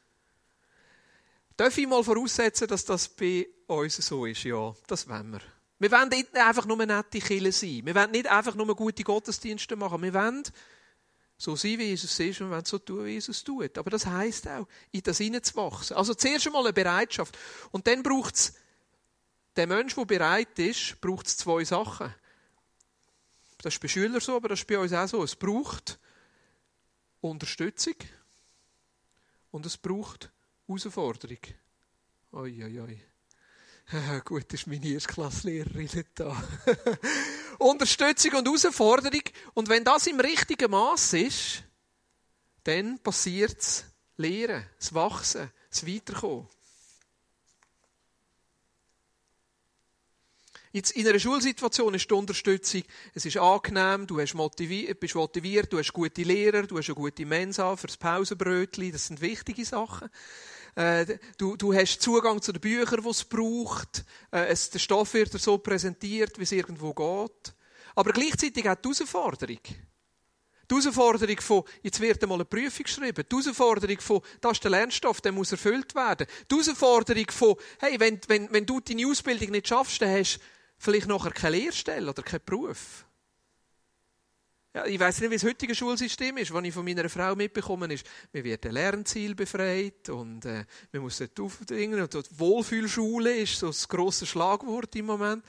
Darf 1.57 1.77
ich 1.77 1.87
mal 1.87 2.03
voraussetzen, 2.03 2.67
dass 2.67 2.83
das 2.83 3.07
bei 3.07 3.47
uns 3.67 3.95
so 3.97 4.25
ist? 4.25 4.43
Ja, 4.43 4.75
das 4.87 5.07
wollen 5.07 5.31
wir. 5.31 5.41
Wir 5.79 5.91
wollen 5.91 6.09
nicht 6.09 6.35
einfach 6.35 6.65
nur 6.65 6.77
nette 6.85 7.19
Killer 7.19 7.51
sein. 7.51 7.85
Wir 7.85 7.95
wollen 7.95 8.11
nicht 8.11 8.27
einfach 8.27 8.55
nur 8.55 8.75
gute 8.75 9.03
Gottesdienste 9.03 9.75
machen. 9.75 10.01
Wir 10.01 10.13
wollen 10.13 10.43
so 11.37 11.55
sein, 11.55 11.79
wie 11.79 11.85
Jesus 11.85 12.19
ist 12.19 12.41
und 12.41 12.49
wollen 12.49 12.65
so 12.65 12.77
tun, 12.79 13.05
wie 13.05 13.11
Jesus 13.11 13.43
tut. 13.43 13.77
Aber 13.77 13.89
das 13.89 14.05
heisst 14.05 14.47
auch, 14.47 14.67
in 14.91 15.01
das 15.01 15.17
hineinzuwachsen. 15.17 15.95
Also 15.97 16.13
zuerst 16.13 16.47
einmal 16.47 16.63
eine 16.63 16.73
Bereitschaft. 16.73 17.37
Und 17.71 17.87
dann 17.87 18.03
braucht 18.03 18.35
es, 18.35 18.53
der 19.55 19.67
Mensch, 19.67 19.95
der 19.95 20.05
bereit 20.05 20.59
ist, 20.59 20.99
braucht 21.01 21.27
es 21.27 21.37
zwei 21.37 21.63
Sachen. 21.63 22.13
Das 23.59 23.73
ist 23.73 23.81
bei 23.81 23.87
Schülern 23.87 24.21
so, 24.21 24.35
aber 24.35 24.49
das 24.49 24.59
ist 24.59 24.67
bei 24.67 24.77
uns 24.77 24.93
auch 24.93 25.07
so. 25.07 25.23
Es 25.23 25.35
braucht 25.35 25.99
Unterstützung 27.21 27.95
und 29.51 29.65
es 29.65 29.77
braucht 29.77 30.31
Herausforderung. 30.67 31.37
Oi, 32.31 32.63
oi, 32.63 32.79
oi. 32.79 33.01
Gut, 34.25 34.51
ist 34.51 34.67
meine 34.67 34.87
Erstklasslehrerin 34.87 35.89
nicht 35.93 36.07
da. 36.15 36.35
Unterstützung 37.59 38.33
und 38.33 38.47
Herausforderung. 38.47 39.21
Und 39.53 39.69
wenn 39.69 39.83
das 39.83 40.07
im 40.07 40.19
richtigen 40.19 40.71
Maß 40.71 41.13
ist, 41.13 41.63
dann 42.63 42.97
passiert 42.99 43.57
das 43.57 43.85
Lehren, 44.17 44.65
das 44.79 44.93
Wachsen, 44.93 45.51
das 45.69 45.85
Weiterkommen. 45.85 46.47
Jetzt 50.75 50.91
in 50.91 51.07
einer 51.07 51.19
Schulsituation 51.19 51.93
ist 51.93 52.09
die 52.09 52.13
Unterstützung, 52.13 52.83
es 53.13 53.25
ist 53.25 53.37
angenehm, 53.37 54.07
du 54.07 54.21
motiviert, 54.33 54.99
bist 54.99 55.15
motiviert, 55.15 55.71
du 55.71 55.79
hast 55.79 55.93
gute 55.93 56.23
Lehrer, 56.23 56.63
du 56.63 56.77
hast 56.77 56.89
eine 56.89 56.95
gute 56.95 57.25
Mensa 57.25 57.77
für 57.77 57.87
das 57.87 57.95
Pausenbrötchen, 57.95 58.91
das 58.91 59.07
sind 59.07 59.21
wichtige 59.21 59.63
Sachen. 59.63 60.09
Äh, 60.75 61.17
du, 61.37 61.55
du 61.55 61.73
hast 61.73 62.01
Zugang 62.01 62.41
zu 62.41 62.51
den 62.51 62.59
Büchern, 62.59 63.01
die 63.01 63.09
es 63.09 63.23
braucht. 63.23 64.03
Äh, 64.31 64.47
es, 64.47 64.69
der 64.69 64.79
Stoff 64.79 65.13
wird 65.13 65.33
dir 65.33 65.39
so 65.39 65.57
präsentiert, 65.57 66.37
wie 66.37 66.43
es 66.43 66.51
irgendwo 66.51 66.93
geht. 66.93 67.53
Aber 67.95 68.11
gleichzeitig 68.11 68.69
auch 68.69 68.75
die 68.75 68.89
Herausforderung. 68.89 69.59
Die 70.69 70.75
Herausforderung 70.75 71.39
von, 71.39 71.63
jetzt 71.81 72.01
wird 72.01 72.21
einmal 72.21 72.37
eine 72.37 72.45
Prüfung 72.45 72.83
geschrieben. 72.83 73.23
Die 73.31 73.35
Herausforderung 73.35 73.99
von, 74.01 74.21
das 74.41 74.53
ist 74.53 74.63
der 74.63 74.71
Lernstoff, 74.71 75.21
der 75.21 75.31
muss 75.31 75.53
erfüllt 75.53 75.95
werden. 75.95 76.27
Die 76.51 76.55
Herausforderung 76.55 77.29
von, 77.29 77.55
hey, 77.79 77.97
wenn, 77.99 78.19
wenn, 78.27 78.51
wenn 78.51 78.65
du 78.65 78.81
deine 78.81 79.07
Ausbildung 79.07 79.51
nicht 79.51 79.69
schaffst, 79.69 80.01
dann 80.01 80.09
hast 80.09 80.37
du 80.37 80.39
vielleicht 80.77 81.07
nachher 81.07 81.31
keine 81.31 81.57
Lehrstelle 81.57 82.09
oder 82.09 82.21
keinen 82.21 82.43
Beruf. 82.45 83.04
Ja, 84.75 84.85
ich 84.85 84.99
weiß 84.99 85.21
nicht, 85.21 85.29
wie 85.29 85.35
das 85.35 85.45
heutige 85.45 85.73
Schulsystem 85.73 86.35
ist. 86.35 86.53
Was 86.53 86.61
ich 86.65 86.73
von 86.73 86.83
meiner 86.83 87.07
Frau 87.07 87.33
mitbekommen 87.33 87.89
ist, 87.91 88.05
wir 88.33 88.43
werden 88.43 88.73
Lernziel 88.73 89.33
befreit 89.33 90.09
und 90.09 90.43
äh, 90.43 90.65
wir 90.91 90.99
müssen 90.99 91.29
dort 91.33 91.45
aufdringen. 91.45 92.01
Und 92.01 92.13
dort 92.13 92.27
Wohlfühlschule 92.37 93.37
ist 93.37 93.57
so 93.57 93.67
das 93.67 93.87
grosse 93.87 94.25
Schlagwort 94.25 94.93
im 94.97 95.05
Moment. 95.05 95.45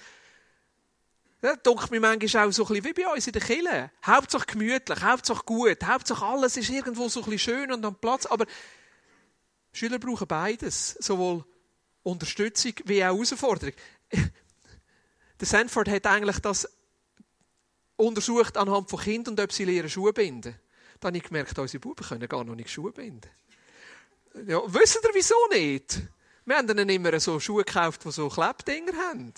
Ja, 1.43 1.57
denkt 1.57 1.91
mir 1.91 1.99
manchmal 1.99 2.47
auch 2.47 2.53
so 2.53 2.63
ein 2.67 2.69
bisschen 2.69 2.85
wie 2.85 3.03
bei 3.03 3.13
uns 3.13 3.27
in 3.27 3.33
der 3.33 3.43
Kirche. 3.43 3.91
Hauptsache 4.05 4.47
gemütlich, 4.47 5.03
Hauptsache 5.03 5.43
gut, 5.45 5.83
Hauptsache 5.85 6.25
alles 6.25 6.57
ist 6.57 6.71
irgendwo 6.71 7.09
so 7.09 7.19
ein 7.19 7.31
bisschen 7.31 7.57
schön 7.57 7.73
und 7.73 7.85
am 7.85 7.97
Platz. 7.97 8.27
Aber 8.27 8.47
Schüler 9.73 9.99
brauchen 9.99 10.29
beides. 10.29 10.99
Sowohl 11.01 11.45
Unterstützung 12.05 12.75
wie 12.85 13.03
auch 13.03 13.17
Herausforderung. 13.17 13.75
Der 15.41 15.47
Sanford 15.49 15.89
hat 15.89 16.07
eigentlich 16.07 16.39
das 16.39 16.69
untersucht 17.97 18.57
anhand 18.57 18.91
von 18.91 19.01
Kindern 19.01 19.39
ob 19.39 19.53
sie 19.53 19.65
lernen 19.65 19.89
Schuhe 19.89 20.13
binden. 20.13 20.55
Dann 21.01 21.09
habe 21.09 21.19
ich 21.19 21.25
gemerkt, 21.25 21.59
unsere 21.59 21.81
Buben 21.81 22.05
können 22.07 22.29
gar 22.29 22.45
noch 22.45 22.55
nicht 22.55 22.71
Schuhe 22.71 22.93
binden. 22.93 23.29
Ja, 24.47 24.63
wissen 24.73 25.01
ihr 25.03 25.11
wieso 25.15 25.35
nicht? 25.51 26.03
Wir 26.45 26.57
haben 26.57 26.69
ihnen 26.69 26.89
immer 26.89 27.19
so 27.19 27.41
Schuhe 27.41 27.65
gekauft, 27.65 28.05
die 28.05 28.13
so 28.13 28.29
Klebdinger 28.29 28.93
haben. 28.93 29.33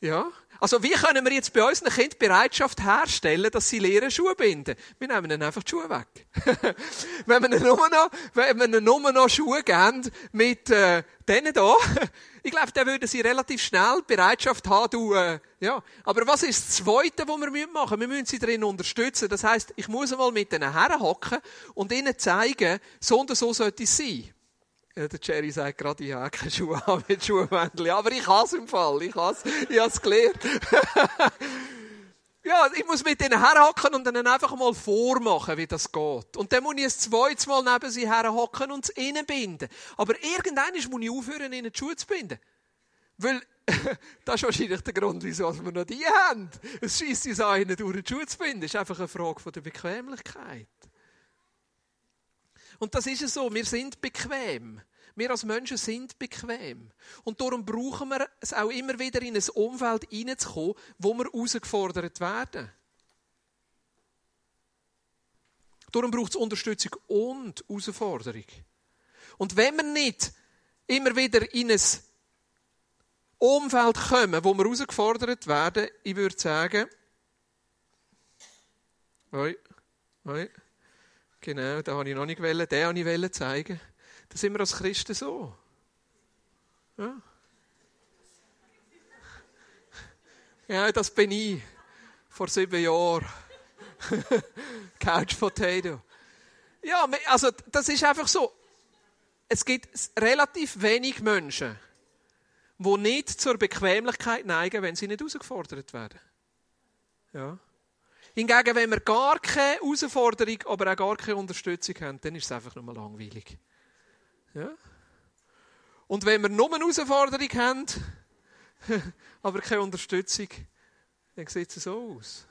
Ja? 0.00 0.30
Also, 0.60 0.82
wie 0.82 0.90
können 0.90 1.24
wir 1.24 1.32
jetzt 1.32 1.54
bei 1.54 1.66
unseren 1.66 1.90
Kindern 1.90 2.18
Bereitschaft 2.18 2.82
herstellen, 2.82 3.50
dass 3.50 3.70
sie 3.70 3.78
lernen 3.78 4.10
Schuhe 4.10 4.34
binden? 4.34 4.76
Wir 4.98 5.08
nehmen 5.08 5.30
ihnen 5.30 5.42
einfach 5.42 5.62
die 5.62 5.70
Schuhe 5.70 5.88
weg. 5.88 6.26
wenn 7.26 7.42
wir 7.42 7.48
ihnen 7.50 7.62
nur 7.62 7.88
noch, 7.88 8.10
wenn 8.34 8.58
wir 8.58 8.66
ihnen 8.66 8.84
nur 8.84 9.10
noch 9.10 9.28
Schuhe 9.30 9.62
geben 9.62 10.10
mit, 10.32 10.68
äh, 10.68 11.02
denen 11.26 11.54
da, 11.54 11.74
ich 12.42 12.50
glaube, 12.50 12.72
dann 12.74 12.86
würden 12.86 13.08
sie 13.08 13.22
relativ 13.22 13.62
schnell 13.62 14.02
Bereitschaft 14.06 14.68
haben, 14.68 14.90
du, 14.90 15.14
äh, 15.14 15.40
ja. 15.60 15.82
Aber 16.04 16.26
was 16.26 16.42
ist 16.42 16.68
das 16.68 16.76
Zweite, 16.76 17.26
was 17.26 17.40
wir 17.40 17.68
machen 17.68 17.98
müssen? 17.98 18.10
Wir 18.10 18.18
müssen 18.18 18.26
sie 18.26 18.38
darin 18.38 18.62
unterstützen. 18.62 19.30
Das 19.30 19.42
heisst, 19.42 19.72
ich 19.76 19.88
muss 19.88 20.12
einmal 20.12 20.30
mit 20.30 20.52
ihnen 20.52 20.74
herhocken 20.74 21.38
und 21.72 21.90
ihnen 21.90 22.18
zeigen, 22.18 22.80
so 23.00 23.20
und 23.20 23.34
so 23.34 23.54
sollte 23.54 23.84
es 23.84 23.96
sein. 23.96 24.34
Der 25.08 25.20
Jerry 25.22 25.50
sagt 25.50 25.78
gerade, 25.78 26.04
ich 26.04 26.12
habe 26.12 26.30
keine 26.30 26.50
Schuhe 26.50 26.86
an 26.86 27.02
mit 27.08 27.24
Schuhwändchen. 27.24 27.90
Aber 27.90 28.12
ich 28.12 28.26
hasse 28.26 28.58
im 28.58 28.68
Fall. 28.68 29.02
Ich 29.02 29.14
hasse, 29.14 29.48
ich 29.68 29.78
habe 29.78 29.88
es 29.88 30.02
gelernt. 30.02 30.44
ja, 32.44 32.68
ich 32.74 32.86
muss 32.86 33.02
mit 33.02 33.22
ihnen 33.22 33.40
herhocken 33.40 33.94
und 33.94 34.06
ihnen 34.06 34.26
einfach 34.26 34.54
mal 34.56 34.74
vormachen, 34.74 35.56
wie 35.56 35.66
das 35.66 35.90
geht. 35.90 36.36
Und 36.36 36.52
dann 36.52 36.62
muss 36.62 36.74
ich 36.76 36.84
ein 36.84 36.90
zweites 36.90 37.46
Mal 37.46 37.62
neben 37.62 37.90
sie 37.90 38.06
herhocken 38.06 38.72
und 38.72 38.84
es 38.84 38.96
ihnen 38.96 39.24
binden. 39.24 39.68
Aber 39.96 40.14
irgendwann 40.22 40.74
muss 40.90 41.02
ich 41.02 41.10
aufhören, 41.10 41.52
ihnen 41.52 41.72
die 41.72 41.78
Schuhe 41.78 41.96
zu 41.96 42.06
binden. 42.06 42.38
Weil, 43.16 43.40
das 44.24 44.36
ist 44.36 44.42
wahrscheinlich 44.42 44.80
der 44.82 44.92
Grund, 44.92 45.22
wieso 45.22 45.64
wir 45.64 45.72
noch 45.72 45.84
die 45.84 46.04
haben. 46.04 46.50
Es 46.80 46.98
schießt 46.98 47.26
uns 47.26 47.40
an, 47.40 47.62
ihnen 47.62 47.76
durch 47.76 48.02
die 48.02 48.14
Schuhe 48.14 48.26
zu 48.26 48.36
binden. 48.36 48.60
Das 48.60 48.74
ist 48.74 48.76
einfach 48.76 48.98
eine 48.98 49.08
Frage 49.08 49.50
der 49.50 49.60
Bequemlichkeit. 49.62 50.68
Und 52.80 52.94
das 52.94 53.06
ist 53.06 53.22
es 53.22 53.34
so, 53.34 53.52
wir 53.52 53.64
sind 53.64 54.00
bequem. 54.00 54.80
Wir 55.20 55.30
als 55.30 55.44
Menschen 55.44 55.76
sind 55.76 56.18
bequem. 56.18 56.90
Und 57.24 57.38
darum 57.42 57.62
brauchen 57.62 58.08
wir 58.08 58.26
es 58.40 58.54
auch 58.54 58.70
immer 58.70 58.98
wieder 58.98 59.20
in 59.20 59.36
ein 59.36 59.48
Umfeld 59.50 60.08
hineinzukommen, 60.08 60.72
wo 60.98 61.12
wir 61.12 61.24
herausgefordert 61.24 62.20
werden. 62.20 62.70
Darum 65.92 66.10
braucht 66.10 66.30
es 66.30 66.36
Unterstützung 66.36 66.96
und 67.06 67.62
Herausforderung. 67.68 68.46
Und 69.36 69.54
wenn 69.58 69.76
wir 69.76 69.82
nicht 69.82 70.32
immer 70.86 71.14
wieder 71.14 71.52
in 71.52 71.70
ein 71.70 71.80
Umfeld 73.36 73.96
kommen, 74.08 74.42
wo 74.42 74.54
wir 74.54 74.64
herausgefordert 74.64 75.46
werden, 75.46 75.88
ich 76.02 76.16
würde 76.16 76.38
sagen, 76.38 76.88
oi, 79.32 79.54
oi, 80.24 80.48
Genau, 81.42 81.82
da 81.82 81.92
habe 81.92 82.08
ich 82.08 82.14
noch 82.14 82.26
nicht 82.26 82.40
wollen, 82.42 82.66
den 82.68 82.86
habe 82.86 83.26
ich 83.26 83.32
zeigen. 83.32 83.80
Da 84.30 84.38
sind 84.38 84.52
wir 84.52 84.60
als 84.60 84.76
Christen 84.76 85.14
so. 85.14 85.54
Ja. 86.96 87.20
Ja, 90.68 90.92
das 90.92 91.10
bin 91.10 91.32
ich. 91.32 91.60
Vor 92.28 92.48
sieben 92.48 92.80
Jahren. 92.80 93.26
Couch 95.00 95.38
Potato. 95.38 96.00
Ja, 96.82 97.06
also, 97.26 97.50
das 97.72 97.88
ist 97.88 98.04
einfach 98.04 98.28
so. 98.28 98.52
Es 99.48 99.64
gibt 99.64 99.88
relativ 100.16 100.80
wenig 100.80 101.20
Menschen, 101.20 101.76
die 102.78 102.96
nicht 102.98 103.28
zur 103.28 103.58
Bequemlichkeit 103.58 104.46
neigen, 104.46 104.80
wenn 104.82 104.94
sie 104.94 105.08
nicht 105.08 105.20
herausgefordert 105.20 105.92
werden. 105.92 106.20
Ja. 107.32 107.58
Hingegen, 108.34 108.76
wenn 108.76 108.90
wir 108.90 109.00
gar 109.00 109.40
keine 109.40 109.80
Herausforderung, 109.80 110.62
aber 110.66 110.92
auch 110.92 110.96
gar 110.96 111.16
keine 111.16 111.36
Unterstützung 111.36 111.96
haben, 112.00 112.20
dann 112.20 112.36
ist 112.36 112.44
es 112.44 112.52
einfach 112.52 112.76
nur 112.76 112.94
langweilig. 112.94 113.58
Ja? 114.54 114.70
Und 116.06 116.24
wenn 116.24 116.42
wir 116.42 116.48
nur 116.48 116.74
eine 116.74 116.84
Herausforderung 116.84 117.48
haben, 117.54 117.86
aber 119.42 119.60
keine 119.60 119.82
Unterstützung, 119.82 120.48
dann 121.36 121.46
sieht 121.46 121.76
es 121.76 121.84
so 121.84 122.16
aus. 122.16 122.46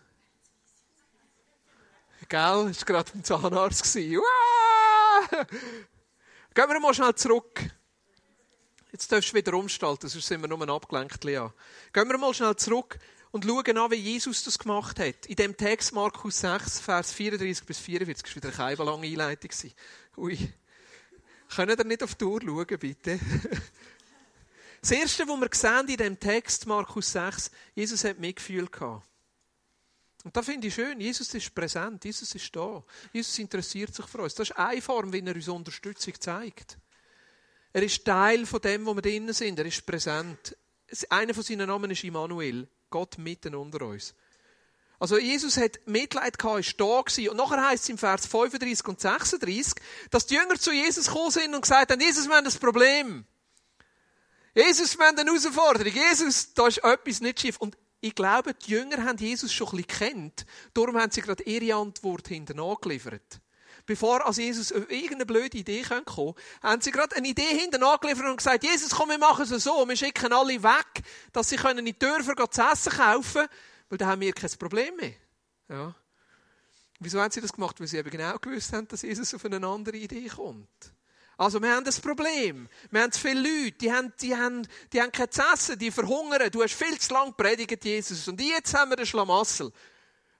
Gell? 2.28 2.66
Das 2.68 2.80
war 2.80 2.86
gerade 2.86 3.12
beim 3.12 3.24
Zahnarzt. 3.24 3.94
Gehen 3.94 4.22
wir 6.56 6.80
mal 6.80 6.94
schnell 6.94 7.16
zurück. 7.16 7.62
Jetzt 8.92 9.12
darfst 9.12 9.32
du 9.32 9.38
wieder 9.38 9.54
umstalten, 9.54 10.10
sonst 10.10 10.28
sind 10.28 10.42
wir 10.42 10.48
nur 10.48 10.70
abgelenkt. 10.70 11.22
Gehen 11.22 11.52
wir 11.94 12.18
mal 12.18 12.34
schnell 12.34 12.56
zurück 12.56 12.98
und 13.32 13.46
schauen 13.46 13.78
an, 13.78 13.92
wie 13.92 13.96
Jesus 13.96 14.44
das 14.44 14.58
gemacht 14.58 15.00
hat. 15.00 15.26
In 15.28 15.36
dem 15.36 15.56
Text 15.58 15.94
Markus 15.94 16.40
6, 16.40 16.80
Vers 16.80 17.14
34 17.14 17.66
bis 17.66 17.80
44, 17.80 18.24
das 18.24 18.36
war 18.36 18.36
wieder 18.36 18.52
keine 18.52 18.84
lange 18.90 19.08
Einleitung. 19.08 19.52
Ui. 20.18 20.54
Können 21.56 21.78
ihr 21.78 21.86
nicht 21.86 22.04
auf 22.04 22.16
die 22.16 22.26
Uhr 22.26 22.42
schauen, 22.42 22.80
bitte? 22.80 23.20
Das 24.82 24.92
Erste, 24.92 25.28
was 25.28 25.42
wir 25.42 25.50
sehen 25.52 25.90
in 25.90 25.98
diesem 25.98 26.18
Text, 26.18 26.66
Markus 26.66 27.12
6, 27.12 27.52
Jesus 27.76 28.06
hat 28.06 28.18
Mitgefühl 28.18 28.68
gehabt. 28.68 29.06
Und 30.24 30.36
da 30.36 30.42
finde 30.42 30.68
ich 30.68 30.74
schön, 30.74 31.02
Jesus 31.02 31.34
ist 31.34 31.54
präsent, 31.54 32.06
Jesus 32.06 32.34
ist 32.34 32.56
da. 32.56 32.82
Jesus 33.12 33.38
interessiert 33.40 33.94
sich 33.94 34.06
für 34.06 34.20
uns. 34.20 34.36
Das 34.36 34.50
ist 34.50 34.56
eine 34.56 34.82
Form, 34.82 35.12
wie 35.12 35.20
er 35.20 35.36
uns 35.36 35.50
Unterstützung 35.50 36.14
zeigt. 36.20 36.78
Er 37.74 37.84
ist 37.84 38.06
Teil 38.06 38.46
von 38.46 38.62
dem, 38.62 38.86
wo 38.86 38.96
wir 38.96 39.02
drinnen 39.02 39.34
sind. 39.34 39.60
Er 39.60 39.66
ist 39.66 39.86
präsent. 39.86 40.56
Einer 41.10 41.34
von 41.34 41.44
seinen 41.44 41.68
Namen 41.68 41.92
ist 41.92 42.04
Immanuel. 42.04 42.68
Gott 42.90 43.18
mitten 43.18 43.56
unter 43.56 43.86
uns. 43.86 44.16
Also 45.00 45.18
Jesus 45.18 45.56
hat 45.56 45.80
Mitleid 45.86 46.38
gehabt, 46.38 46.60
ist 46.60 46.80
da 46.80 47.02
gewesen. 47.02 47.30
Und 47.30 47.38
nachher 47.38 47.66
heißt 47.70 47.84
es 47.84 47.90
im 47.90 47.98
Vers 47.98 48.26
35 48.28 48.86
und 48.88 49.00
36, 49.00 49.74
dass 50.12 50.28
die 50.28 50.36
Jünger 50.36 50.60
zu 50.60 50.74
Jesus 50.74 51.08
gekommen 51.08 51.32
sind 51.32 51.56
und 51.56 51.62
gesagt 51.62 51.92
haben, 51.92 52.02
Jesus, 52.02 52.28
wir 52.28 52.36
haben 52.36 52.46
ein 52.46 52.60
Problem. 52.60 53.26
Jesus, 54.54 54.98
wir 54.98 55.08
haben 55.08 55.18
eine 55.18 55.30
Herausforderung. 55.30 55.94
Jesus, 55.94 56.54
da 56.54 56.68
ist 56.68 56.80
etwas 56.80 57.22
nicht 57.22 57.40
schief. 57.40 57.58
Und 57.58 57.78
ich 58.02 58.14
glaube, 58.14 58.54
die 58.54 58.72
Jünger 58.72 59.04
haben 59.06 59.18
Jesus 59.18 59.54
schon 59.54 59.70
ein 59.70 59.84
bisschen 59.84 59.88
kennt. 59.88 60.46
Darum 60.74 60.98
haben 60.98 61.12
sie 61.12 61.22
gerade 61.22 61.44
ihre 61.44 61.76
Antwort 61.76 62.28
hinten 62.28 62.60
angeliefert. 62.60 63.40
Bevor 63.86 64.26
als 64.26 64.38
Jesus 64.38 64.72
auf 64.72 64.90
irgendeine 64.92 65.26
blöde 65.26 65.58
Idee 65.58 65.82
kommen 65.82 66.06
konnte, 66.06 66.42
haben 66.62 66.82
sie 66.82 66.92
gerade 66.92 67.16
eine 67.16 67.28
Idee 67.28 67.58
hinten 67.58 67.84
angeliefert 67.84 68.28
und 68.28 68.38
gesagt, 68.38 68.64
Jesus, 68.64 68.92
komm, 68.92 69.10
wir 69.10 69.18
machen 69.18 69.52
es 69.52 69.64
so. 69.64 69.88
Wir 69.88 69.96
schicken 69.96 70.32
alle 70.34 70.62
weg, 70.62 71.04
dass 71.32 71.50
sie 71.50 71.56
in 71.56 71.86
die 71.86 71.98
Dörfer 71.98 72.36
zu 72.52 72.62
essen 72.62 72.92
kaufen 72.92 73.34
können, 73.34 73.50
weil 73.90 73.98
dann 73.98 74.08
haben 74.08 74.22
wir 74.22 74.34
kein 74.34 74.52
Problem 74.52 74.96
mehr. 74.96 75.16
Ja. 75.68 75.96
Wieso 77.00 77.22
haben 77.22 77.32
sie 77.32 77.42
das 77.42 77.54
gemacht? 77.54 77.80
Weil 77.80 77.88
sie 77.88 77.98
eben 77.98 78.10
genau 78.10 78.38
gewusst 78.38 78.74
haben, 78.74 78.88
dass 78.88 79.02
Jesus 79.02 79.34
auf 79.34 79.46
eine 79.46 79.66
andere 79.66 79.98
Idee 79.98 80.28
kommt. 80.28 80.94
Also 81.38 81.62
wir 81.62 81.74
haben 81.74 81.86
das 81.86 82.02
Problem. 82.02 82.68
Wir 82.92 83.02
haben 83.02 83.14
viele 83.14 83.40
Leute, 83.40 83.78
die 83.78 83.92
haben, 83.94 84.14
die 84.20 84.36
haben, 84.36 84.68
die 84.92 85.02
haben 85.02 85.12
kein 85.12 85.30
essen, 85.54 85.80
die 85.80 85.90
verhungern. 85.90 86.52
Du 86.52 86.62
hast 86.62 86.74
viel 86.74 87.00
zu 87.00 87.14
lange 87.14 87.32
predigt, 87.32 87.86
Jesus. 87.86 88.28
Und 88.28 88.42
jetzt 88.42 88.74
haben 88.74 88.92
wir 88.92 88.98
den 88.98 89.06
Schlamassel. 89.06 89.72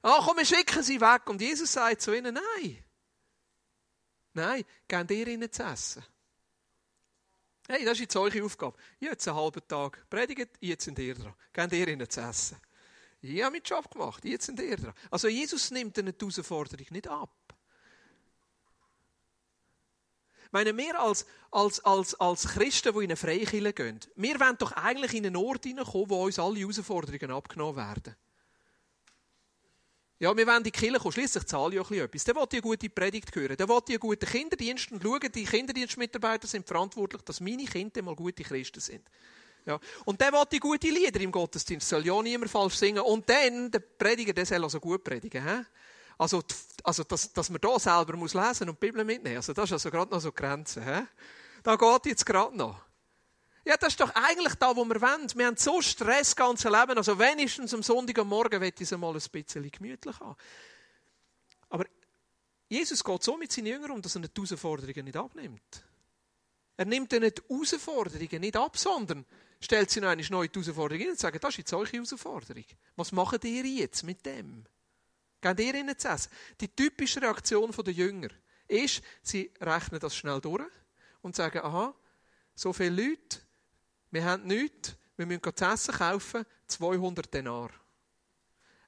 Ach 0.02 0.26
komm, 0.28 0.38
wir 0.38 0.46
schicken 0.46 0.84
sie 0.84 1.00
weg. 1.00 1.30
Und 1.30 1.42
Jesus 1.42 1.72
sagt 1.72 2.02
zu 2.02 2.14
ihnen, 2.14 2.34
nein. 2.34 2.84
Nein, 4.34 4.66
gebt 4.88 5.12
ihr 5.12 5.28
ihnen 5.28 5.52
zu 5.52 5.64
essen. 5.64 6.04
Hey, 7.70 7.86
das 7.86 7.94
ist 7.94 8.02
jetzt 8.02 8.16
eure 8.18 8.44
Aufgabe. 8.44 8.78
Jetzt 9.00 9.28
einen 9.28 9.38
halben 9.38 9.66
Tag 9.68 10.10
predigt, 10.10 10.58
jetzt 10.60 10.84
sind 10.84 11.00
ihr 11.00 11.16
dran. 11.16 11.34
Gebt 11.54 11.74
ihr 11.74 11.88
ihnen 11.88 12.10
zu 12.10 12.20
essen. 12.20 12.58
Ich 13.22 13.42
habe 13.42 13.52
meinen 13.52 13.64
Job 13.64 13.92
gemacht, 13.92 14.24
jetzt 14.24 14.46
sind 14.46 14.60
ihr 14.62 14.78
dran. 14.78 14.94
Also 15.12 15.28
Jesus 15.28 15.72
nimmt 15.72 15.98
ihnen 15.98 16.14
die 16.18 16.26
Herausforderung 16.26 16.86
nicht 16.90 17.08
ab. 17.08 17.32
Ich 20.46 20.54
meine, 20.54 20.76
wir 20.76 21.00
als, 21.00 21.28
als, 21.52 21.80
als, 21.86 22.16
als 22.16 22.48
Christen, 22.48 22.94
die 22.94 23.00
in 23.00 23.04
eine 23.06 23.16
Freikirche 23.18 23.74
gehen, 23.74 24.00
wir 24.16 24.40
wollen 24.40 24.58
doch 24.58 24.72
eigentlich 24.72 25.14
in 25.14 25.26
einen 25.26 25.36
Ort 25.36 25.66
hineinkommen, 25.66 26.10
wo 26.10 26.26
uns 26.26 26.40
alle 26.40 26.60
Herausforderungen 26.60 27.32
abgenommen 27.32 27.76
werden. 27.76 28.16
Ja, 30.18 30.36
wir 30.36 30.48
wollen 30.48 30.58
in 30.58 30.64
die 30.64 30.72
Kirche 30.72 30.98
kommen. 30.98 31.14
Schliesslich 31.14 31.46
zahle 31.46 31.76
ich 31.76 31.80
auch 31.80 31.92
etwas. 31.92 32.24
Dann 32.24 32.36
will 32.36 32.44
ich 32.48 32.54
eine 32.54 32.62
gute 32.62 32.90
Predigt 32.90 33.34
hören. 33.36 33.56
Dann 33.56 33.70
will 33.70 33.80
ich 33.88 33.92
einen 33.92 34.00
guten 34.00 34.26
Kinderdienst 34.26 34.92
und 34.92 35.02
schauen, 35.02 35.32
die 35.32 35.46
Kinderdienstmitarbeiter 35.46 36.48
sind 36.48 36.68
verantwortlich, 36.68 37.22
dass 37.22 37.40
meine 37.40 37.66
Kinder 37.66 38.02
mal 38.02 38.16
gute 38.16 38.44
Christen 38.44 38.82
sind. 38.82 39.10
Ja. 39.66 39.80
Und 40.06 40.20
dann 40.22 40.34
will 40.34 40.44
ich 40.52 40.60
gute 40.60 40.90
Lieder 40.90 41.20
im 41.22 41.32
Gottesdienst. 41.32 41.90
Soll 41.90 42.06
ja 42.06 42.22
niemand 42.22 42.52
falsch 42.52 42.76
singen. 42.76 43.02
Und 43.02 43.30
dann, 43.30 43.70
der 43.70 43.80
Prediger, 43.80 44.34
der 44.34 44.46
soll 44.46 44.64
also 44.64 44.80
gut 44.80 45.04
predigen. 45.04 45.44
He? 45.44 45.64
Also, 46.18 46.44
also 46.84 47.04
dass, 47.04 47.32
dass 47.32 47.50
man 47.50 47.62
da 47.62 47.80
selber 47.80 48.16
muss 48.18 48.34
lesen 48.34 48.70
und 48.70 48.82
die 48.82 48.88
Bibel 48.88 49.04
mitnehmen. 49.04 49.38
Also, 49.38 49.54
das 49.54 49.66
ist 49.66 49.74
also 49.74 49.92
gerade 49.92 50.12
noch 50.12 50.22
so 50.22 50.30
die 50.30 50.36
Grenze. 50.36 50.84
He? 50.84 51.04
Da 51.64 51.76
geht 51.76 52.06
jetzt 52.06 52.26
gerade 52.26 52.56
noch. 52.56 52.82
Ja, 53.66 53.78
das 53.78 53.90
ist 53.90 54.00
doch 54.00 54.12
eigentlich 54.16 54.56
da, 54.56 54.76
wo 54.76 54.84
wir 54.86 55.00
wollen. 55.02 55.28
Wir 55.36 55.46
haben 55.46 55.58
so 55.58 55.82
Stress, 55.82 56.30
das 56.30 56.36
ganze 56.36 56.70
Leben. 56.70 56.98
Also 56.98 57.20
wenigstens 57.20 57.74
am 57.74 57.84
Sonntagmorgen 57.84 58.64
ich 58.64 58.82
es 58.82 58.92
mal 58.92 59.14
ein 59.14 59.22
bisschen 59.32 59.70
gemütlich 59.70 60.20
haben. 60.20 60.36
Aber 61.70 61.86
Jesus 62.68 63.04
geht 63.04 63.24
so 63.24 63.38
mit 63.38 63.52
seinen 63.52 63.68
Jüngern 63.68 63.92
um, 63.92 64.02
dass 64.02 64.16
er 64.16 64.22
die 64.22 64.30
Herausforderungen 64.36 65.06
nicht 65.06 65.18
abnimmt. 65.18 65.84
Er 66.80 66.86
nimmt 66.86 67.12
ihnen 67.12 67.30
die 67.30 67.42
Herausforderungen 67.50 68.40
nicht 68.40 68.56
ab, 68.56 68.78
sondern 68.78 69.26
stellt 69.60 69.90
sie 69.90 70.00
noch 70.00 70.08
eine 70.08 70.26
neue 70.30 70.48
Herausforderung 70.48 70.98
hin 70.98 71.10
und 71.10 71.20
sagt, 71.20 71.44
das 71.44 71.50
ist 71.50 71.58
jetzt 71.58 71.74
eure 71.74 71.92
Herausforderung. 71.92 72.64
Was 72.96 73.12
macht 73.12 73.44
ihr 73.44 73.66
jetzt 73.66 74.04
mit 74.04 74.26
dem? 74.26 74.64
Geht 75.42 75.60
ihr 75.60 75.76
ihnen 75.76 76.00
zu 76.00 76.08
essen? 76.08 76.32
Die 76.62 76.70
typische 76.74 77.22
Reaktion 77.22 77.70
der 77.70 77.94
Jünger 77.94 78.30
ist, 78.70 79.02
sie 79.22 79.52
rechnen 79.60 80.00
das 80.00 80.16
schnell 80.16 80.40
durch 80.40 80.72
und 81.22 81.36
sagen, 81.36 81.60
aha, 81.60 81.94
so 82.56 82.72
viele 82.72 83.10
Leute, 83.10 83.42
wir 84.12 84.24
haben 84.24 84.48
nichts, 84.48 84.96
wir 85.18 85.26
müssen 85.26 85.54
zu 85.54 85.66
essen 85.66 85.96
kaufen, 85.96 86.46
200 86.68 87.34
Denar. 87.34 87.72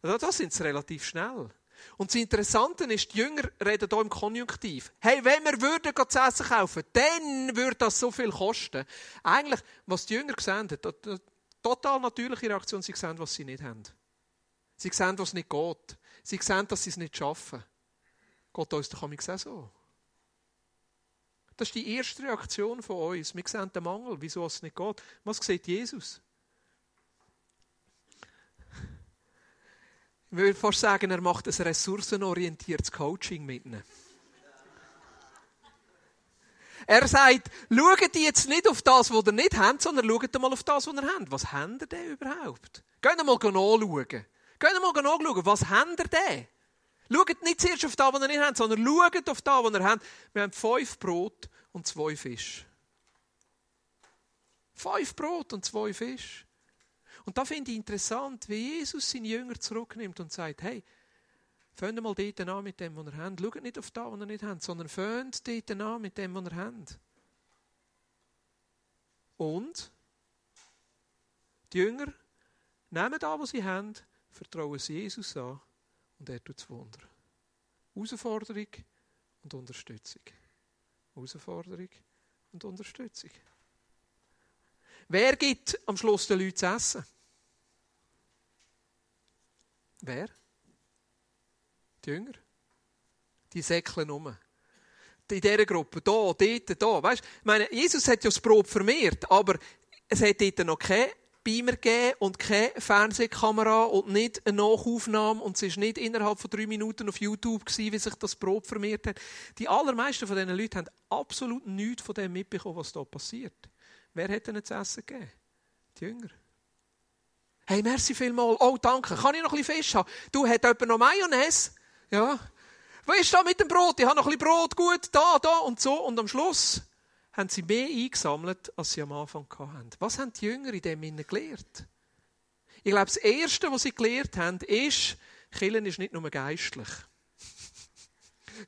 Also 0.01 0.17
das 0.17 0.37
sind 0.37 0.53
sie 0.53 0.63
relativ 0.63 1.03
schnell. 1.03 1.49
Und 1.97 2.09
das 2.09 2.15
Interessante 2.15 2.83
ist, 2.85 3.13
die 3.13 3.19
Jünger 3.19 3.49
reden 3.63 3.87
hier 3.89 4.01
im 4.01 4.09
Konjunktiv. 4.09 4.91
Hey, 4.99 5.23
wenn 5.23 5.43
wir 5.43 5.61
würden 5.61 5.93
zu 6.09 6.19
essen 6.19 6.45
kaufen, 6.45 6.83
dann 6.93 7.55
würde 7.55 7.75
das 7.75 7.99
so 7.99 8.11
viel 8.11 8.31
kosten. 8.31 8.85
Eigentlich, 9.23 9.61
was 9.85 10.05
die 10.05 10.15
Jünger 10.15 10.35
sehen, 10.39 10.67
total 11.61 11.99
natürliche 11.99 12.49
Reaktion, 12.49 12.81
sie 12.81 12.93
sehen, 12.93 13.17
was 13.19 13.33
sie 13.33 13.45
nicht 13.45 13.63
haben. 13.63 13.83
Sie 14.75 14.89
sehen, 14.91 15.17
was 15.17 15.33
nicht 15.33 15.49
geht. 15.49 15.97
Sie 16.23 16.39
sehen, 16.41 16.67
dass 16.67 16.83
sie 16.83 16.89
es 16.89 16.97
nicht 16.97 17.15
schaffen. 17.15 17.63
Gott 18.53 18.73
uns 18.73 18.89
doch 18.89 19.03
auch 19.03 19.37
so. 19.37 19.69
Das 21.55 21.67
ist 21.67 21.75
die 21.75 21.95
erste 21.95 22.23
Reaktion 22.23 22.81
von 22.81 23.11
uns. 23.11 23.35
Wir 23.35 23.43
sehen 23.45 23.71
den 23.71 23.83
Mangel, 23.83 24.17
wieso 24.19 24.45
es 24.45 24.61
nicht 24.63 24.75
geht. 24.75 25.01
Was 25.23 25.37
sieht 25.37 25.67
Jesus? 25.67 26.19
Ich 30.31 30.37
würde 30.37 30.57
fast 30.57 30.79
sagen, 30.79 31.11
er 31.11 31.19
macht 31.19 31.45
ein 31.47 31.53
ressourcenorientiertes 31.53 32.89
Coaching 32.89 33.45
mit 33.45 33.65
ihnen. 33.65 33.83
Er 36.87 37.05
sagt, 37.05 37.51
schaut 37.69 38.15
jetzt 38.15 38.47
nicht 38.47 38.67
auf 38.67 38.81
das, 38.81 39.11
was 39.11 39.25
ihr 39.25 39.31
nicht 39.33 39.57
habt, 39.57 39.81
sondern 39.81 40.07
schaut 40.07 40.33
mal 40.39 40.53
auf 40.53 40.63
das, 40.63 40.87
was 40.87 40.93
ihr 40.93 41.01
habt. 41.01 41.31
Was 41.31 41.51
habt 41.51 41.81
ihr 41.81 41.87
denn 41.87 42.11
überhaupt? 42.13 42.81
Geht 43.01 43.17
mal 43.25 43.33
anschauen. 43.33 44.25
Geht 44.57 44.81
mal 44.81 44.89
anschauen, 44.89 45.45
was 45.45 45.69
habt 45.69 45.99
ihr 45.99 46.07
denn? 46.07 46.47
Schaut 47.11 47.43
nicht 47.43 47.59
zuerst 47.59 47.85
auf 47.85 47.95
das, 47.97 48.13
was 48.13 48.21
ihr 48.21 48.27
nicht 48.29 48.39
habt, 48.39 48.57
sondern 48.57 48.85
schaut 48.85 49.29
auf 49.29 49.41
das, 49.41 49.63
was 49.63 49.73
ihr 49.73 49.83
habt. 49.83 50.05
Wir 50.31 50.43
haben 50.43 50.53
fünf 50.53 50.97
Brot 50.97 51.49
und 51.73 51.85
zwei 51.85 52.15
Fische. 52.15 52.65
Fünf 54.75 55.13
Brot 55.13 55.51
und 55.51 55.65
zwei 55.65 55.93
Fische. 55.93 56.45
Und 57.25 57.37
da 57.37 57.45
finde 57.45 57.71
ich 57.71 57.77
interessant, 57.77 58.47
wie 58.49 58.79
Jesus 58.79 59.09
seine 59.09 59.27
Jünger 59.27 59.59
zurücknimmt 59.59 60.19
und 60.19 60.31
sagt, 60.31 60.61
hey, 60.63 60.83
fangt 61.73 62.01
mal 62.01 62.13
dort 62.13 62.39
an 62.41 62.63
mit 62.63 62.79
dem, 62.79 62.95
was 62.95 63.05
ihr 63.07 63.17
habt. 63.17 63.39
Schaut 63.39 63.61
nicht 63.61 63.77
auf 63.77 63.91
das, 63.91 64.11
was 64.11 64.19
ihr 64.19 64.25
nicht 64.25 64.43
habt, 64.43 64.63
sondern 64.63 64.89
fangt 64.89 65.47
dort 65.47 65.71
an 65.71 66.01
mit 66.01 66.17
dem, 66.17 66.33
was 66.33 66.45
ihr 66.45 66.55
habt. 66.55 66.99
Und 69.37 69.91
die 71.73 71.77
Jünger 71.79 72.13
nehmen 72.89 73.19
das, 73.19 73.39
was 73.39 73.49
sie 73.49 73.63
haben, 73.63 73.93
vertrauen 74.29 74.79
sie 74.79 74.93
Jesus 74.93 75.35
an 75.37 75.59
und 76.19 76.29
er 76.29 76.43
tut 76.43 76.57
das 76.57 76.69
Wunder. 76.69 76.99
Herausforderung 77.95 78.67
und 79.43 79.53
Unterstützung. 79.53 80.21
Herausforderung 81.13 81.89
und 82.51 82.63
Unterstützung. 82.63 83.31
Wer 85.07 85.35
gibt 85.35 85.79
am 85.85 85.97
Schluss 85.97 86.27
den 86.27 86.39
Leuten 86.39 86.55
zu 86.55 86.65
essen? 86.65 87.05
Wer? 90.01 90.27
Die 92.03 92.09
Jünger. 92.09 92.33
Die 93.53 93.61
säckeln 93.61 94.09
um. 94.09 94.35
In 95.29 95.39
dieser 95.39 95.65
Gruppe, 95.65 96.01
da, 96.01 96.11
dort, 96.11 96.81
da. 96.81 97.03
Weißt, 97.03 97.23
ich 97.23 97.45
meine, 97.45 97.73
Jesus 97.73 98.07
hat 98.07 98.23
ja 98.23 98.29
das 98.29 98.39
Brot 98.39 98.67
vermehrt, 98.67 99.29
aber 99.31 99.57
es 100.09 100.21
hat 100.21 100.41
dort 100.41 100.59
noch 100.65 100.77
keine 100.77 101.11
Beamer 101.43 101.71
gegeben 101.73 102.15
und 102.19 102.37
keine 102.37 102.71
Fernsehkamera 102.77 103.85
und 103.85 104.09
nicht 104.09 104.45
eine 104.45 104.57
Nachaufnahme 104.57 105.41
und 105.41 105.61
es 105.61 105.75
war 105.75 105.83
nicht 105.83 105.97
innerhalb 105.97 106.39
von 106.39 106.49
drei 106.49 106.67
Minuten 106.67 107.09
auf 107.09 107.19
YouTube 107.19 107.65
gewesen, 107.65 107.93
wie 107.93 107.97
sich 107.97 108.13
das 108.15 108.35
Brot 108.35 108.67
vermehrt 108.67 109.07
hat. 109.07 109.19
Die 109.57 109.67
allermeisten 109.67 110.27
von 110.27 110.35
diesen 110.35 110.55
Leuten 110.55 110.79
haben 110.79 110.89
absolut 111.09 111.65
nichts 111.65 112.03
von 112.03 112.13
dem 112.13 112.33
mitbekommen, 112.33 112.75
was 112.75 112.91
da 112.91 113.03
passiert. 113.03 113.70
Wer 114.13 114.29
hat 114.29 114.47
ihnen 114.47 114.63
zu 114.63 114.73
essen 114.73 115.03
gegeben? 115.05 115.31
Die 115.97 116.05
Jünger. 116.05 116.29
Hey, 117.65 117.81
merci 117.81 118.13
vielmal. 118.13 118.57
Oh, 118.59 118.77
danke. 118.81 119.15
Kann 119.15 119.35
ich 119.35 119.41
noch 119.41 119.53
ein 119.53 119.57
bisschen 119.59 119.75
Fisch 119.75 119.95
haben? 119.95 120.09
Du, 120.31 120.45
hat 120.47 120.63
jemand 120.63 120.87
noch 120.87 120.97
Mayonnaise? 120.97 121.71
Ja. 122.09 122.37
Was 123.05 123.19
ist 123.19 123.33
da 123.33 123.43
mit 123.43 123.59
dem 123.59 123.67
Brot? 123.67 123.99
Ich 123.99 124.05
habe 124.05 124.15
noch 124.15 124.25
ein 124.25 124.37
bisschen 124.37 124.39
Brot. 124.39 124.75
Gut, 124.75 125.09
da, 125.11 125.39
da 125.41 125.59
und 125.59 125.79
so. 125.79 126.05
Und 126.05 126.19
am 126.19 126.27
Schluss 126.27 126.81
haben 127.33 127.49
sie 127.49 127.61
mehr 127.61 127.87
eingesammelt, 127.87 128.77
als 128.77 128.91
sie 128.91 129.01
am 129.01 129.11
Anfang 129.13 129.47
hatten. 129.57 129.89
Was 129.99 130.19
haben 130.19 130.33
die 130.33 130.45
Jünger 130.45 130.73
in 130.73 130.81
dem 130.81 131.03
Innen 131.03 131.25
gelernt? 131.25 131.87
Ich 132.83 132.91
glaube, 132.91 133.05
das 133.05 133.17
Erste, 133.17 133.71
was 133.71 133.83
sie 133.83 133.93
gelernt 133.93 134.35
haben, 134.37 134.57
ist, 134.61 135.17
Killen 135.51 135.85
ist 135.85 135.99
nicht 135.99 136.13
nur 136.13 136.29
geistlich. 136.29 136.89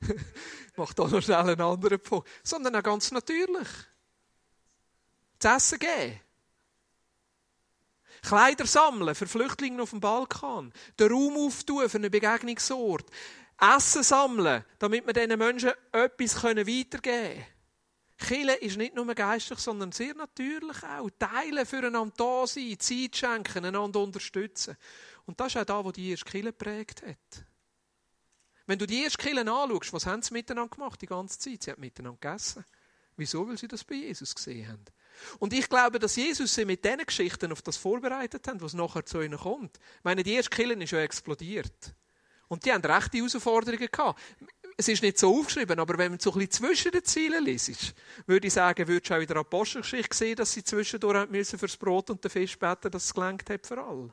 ich 0.00 0.76
mache 0.76 0.94
da 0.94 1.06
noch 1.06 1.22
schnell 1.22 1.38
einen 1.38 1.60
anderen 1.60 2.00
Punkt. 2.00 2.28
Sondern 2.42 2.76
auch 2.76 2.82
ganz 2.82 3.10
natürlich. 3.10 3.68
Das 5.38 5.72
Essen 5.72 5.78
geben. 5.78 6.20
Kleider 8.22 8.66
sammeln 8.66 9.14
für 9.14 9.26
Flüchtlinge 9.26 9.82
auf 9.82 9.90
dem 9.90 10.00
Balkan. 10.00 10.72
Den 10.98 11.12
Raum 11.12 11.36
auftun 11.36 11.88
für 11.88 11.98
einen 11.98 12.10
Begegnungsort. 12.10 13.10
Essen 13.60 14.02
sammeln, 14.02 14.64
damit 14.78 15.06
wir 15.06 15.12
diesen 15.12 15.38
Menschen 15.38 15.72
etwas 15.92 16.42
weitergeben 16.42 17.00
können. 17.02 17.46
Kille 18.16 18.54
ist 18.56 18.76
nicht 18.76 18.94
nur 18.94 19.12
geistlich, 19.14 19.58
sondern 19.58 19.92
sehr 19.92 20.14
natürlich 20.14 20.82
auch. 20.82 21.10
Teilen, 21.18 21.66
füreinander 21.66 22.14
da 22.16 22.46
sein, 22.46 22.78
Zeit 22.78 23.16
schenken, 23.16 23.64
einander 23.64 24.00
unterstützen. 24.00 24.76
Und 25.26 25.38
das 25.40 25.48
ist 25.48 25.60
auch 25.60 25.64
da, 25.64 25.84
wo 25.84 25.92
die 25.92 26.10
erste 26.10 26.30
Kille 26.30 26.52
geprägt 26.52 27.02
hat. 27.02 27.44
Wenn 28.66 28.78
du 28.78 28.86
die 28.86 29.02
erste 29.02 29.18
Kille 29.18 29.40
anschaust, 29.40 29.92
was 29.92 30.06
haben 30.06 30.22
sie 30.22 30.32
miteinander 30.32 30.74
gemacht 30.74 31.02
die 31.02 31.06
ganze 31.06 31.38
Zeit? 31.38 31.62
Sie 31.62 31.70
haben 31.70 31.80
miteinander 31.80 32.18
gegessen. 32.18 32.64
Wieso? 33.16 33.46
Weil 33.46 33.58
sie 33.58 33.68
das 33.68 33.84
bei 33.84 33.96
Jesus 33.96 34.34
gesehen 34.34 34.68
haben. 34.68 34.84
Und 35.38 35.52
ich 35.52 35.68
glaube, 35.68 35.98
dass 35.98 36.16
Jesus 36.16 36.54
sie 36.54 36.64
mit 36.64 36.84
diesen 36.84 37.04
Geschichten 37.04 37.52
auf 37.52 37.62
das 37.62 37.76
vorbereitet 37.76 38.46
hat, 38.46 38.60
was 38.60 38.74
nachher 38.74 39.04
zu 39.04 39.20
ihnen 39.20 39.38
kommt. 39.38 39.78
Ich 39.98 40.04
meine, 40.04 40.22
die 40.22 40.34
erste 40.34 40.50
Kille 40.50 40.74
ist 40.82 40.90
ja 40.90 41.00
explodiert. 41.00 41.94
Und 42.48 42.64
die 42.64 42.72
haben 42.72 42.84
rechte 42.84 43.18
Herausforderungen 43.18 43.88
gehabt. 43.90 44.20
Es 44.76 44.88
ist 44.88 45.02
nicht 45.02 45.18
so 45.18 45.38
aufgeschrieben, 45.38 45.78
aber 45.78 45.96
wenn 45.98 46.12
man 46.12 46.20
so 46.20 46.32
ein 46.32 46.38
bisschen 46.38 46.66
zwischen 46.66 46.90
den 46.90 47.04
Zielen 47.04 47.44
liest, 47.44 47.94
würde 48.26 48.46
ich 48.46 48.52
sagen, 48.52 48.88
würdest 48.88 49.10
du 49.10 49.14
auch 49.14 49.20
in 49.20 49.26
der 49.26 49.36
Apostelgeschichte 49.36 50.16
sehen, 50.16 50.36
dass 50.36 50.52
sie 50.52 50.64
zwischendurch 50.64 51.30
müssen 51.30 51.58
fürs 51.58 51.76
Brot 51.76 52.10
und 52.10 52.22
den 52.24 52.30
Fisch 52.30 52.58
beten, 52.58 52.90
dass 52.90 53.04
es 53.04 53.14
gelangt 53.14 53.48
hat 53.48 53.66
für 53.66 53.82
alle. 53.82 54.12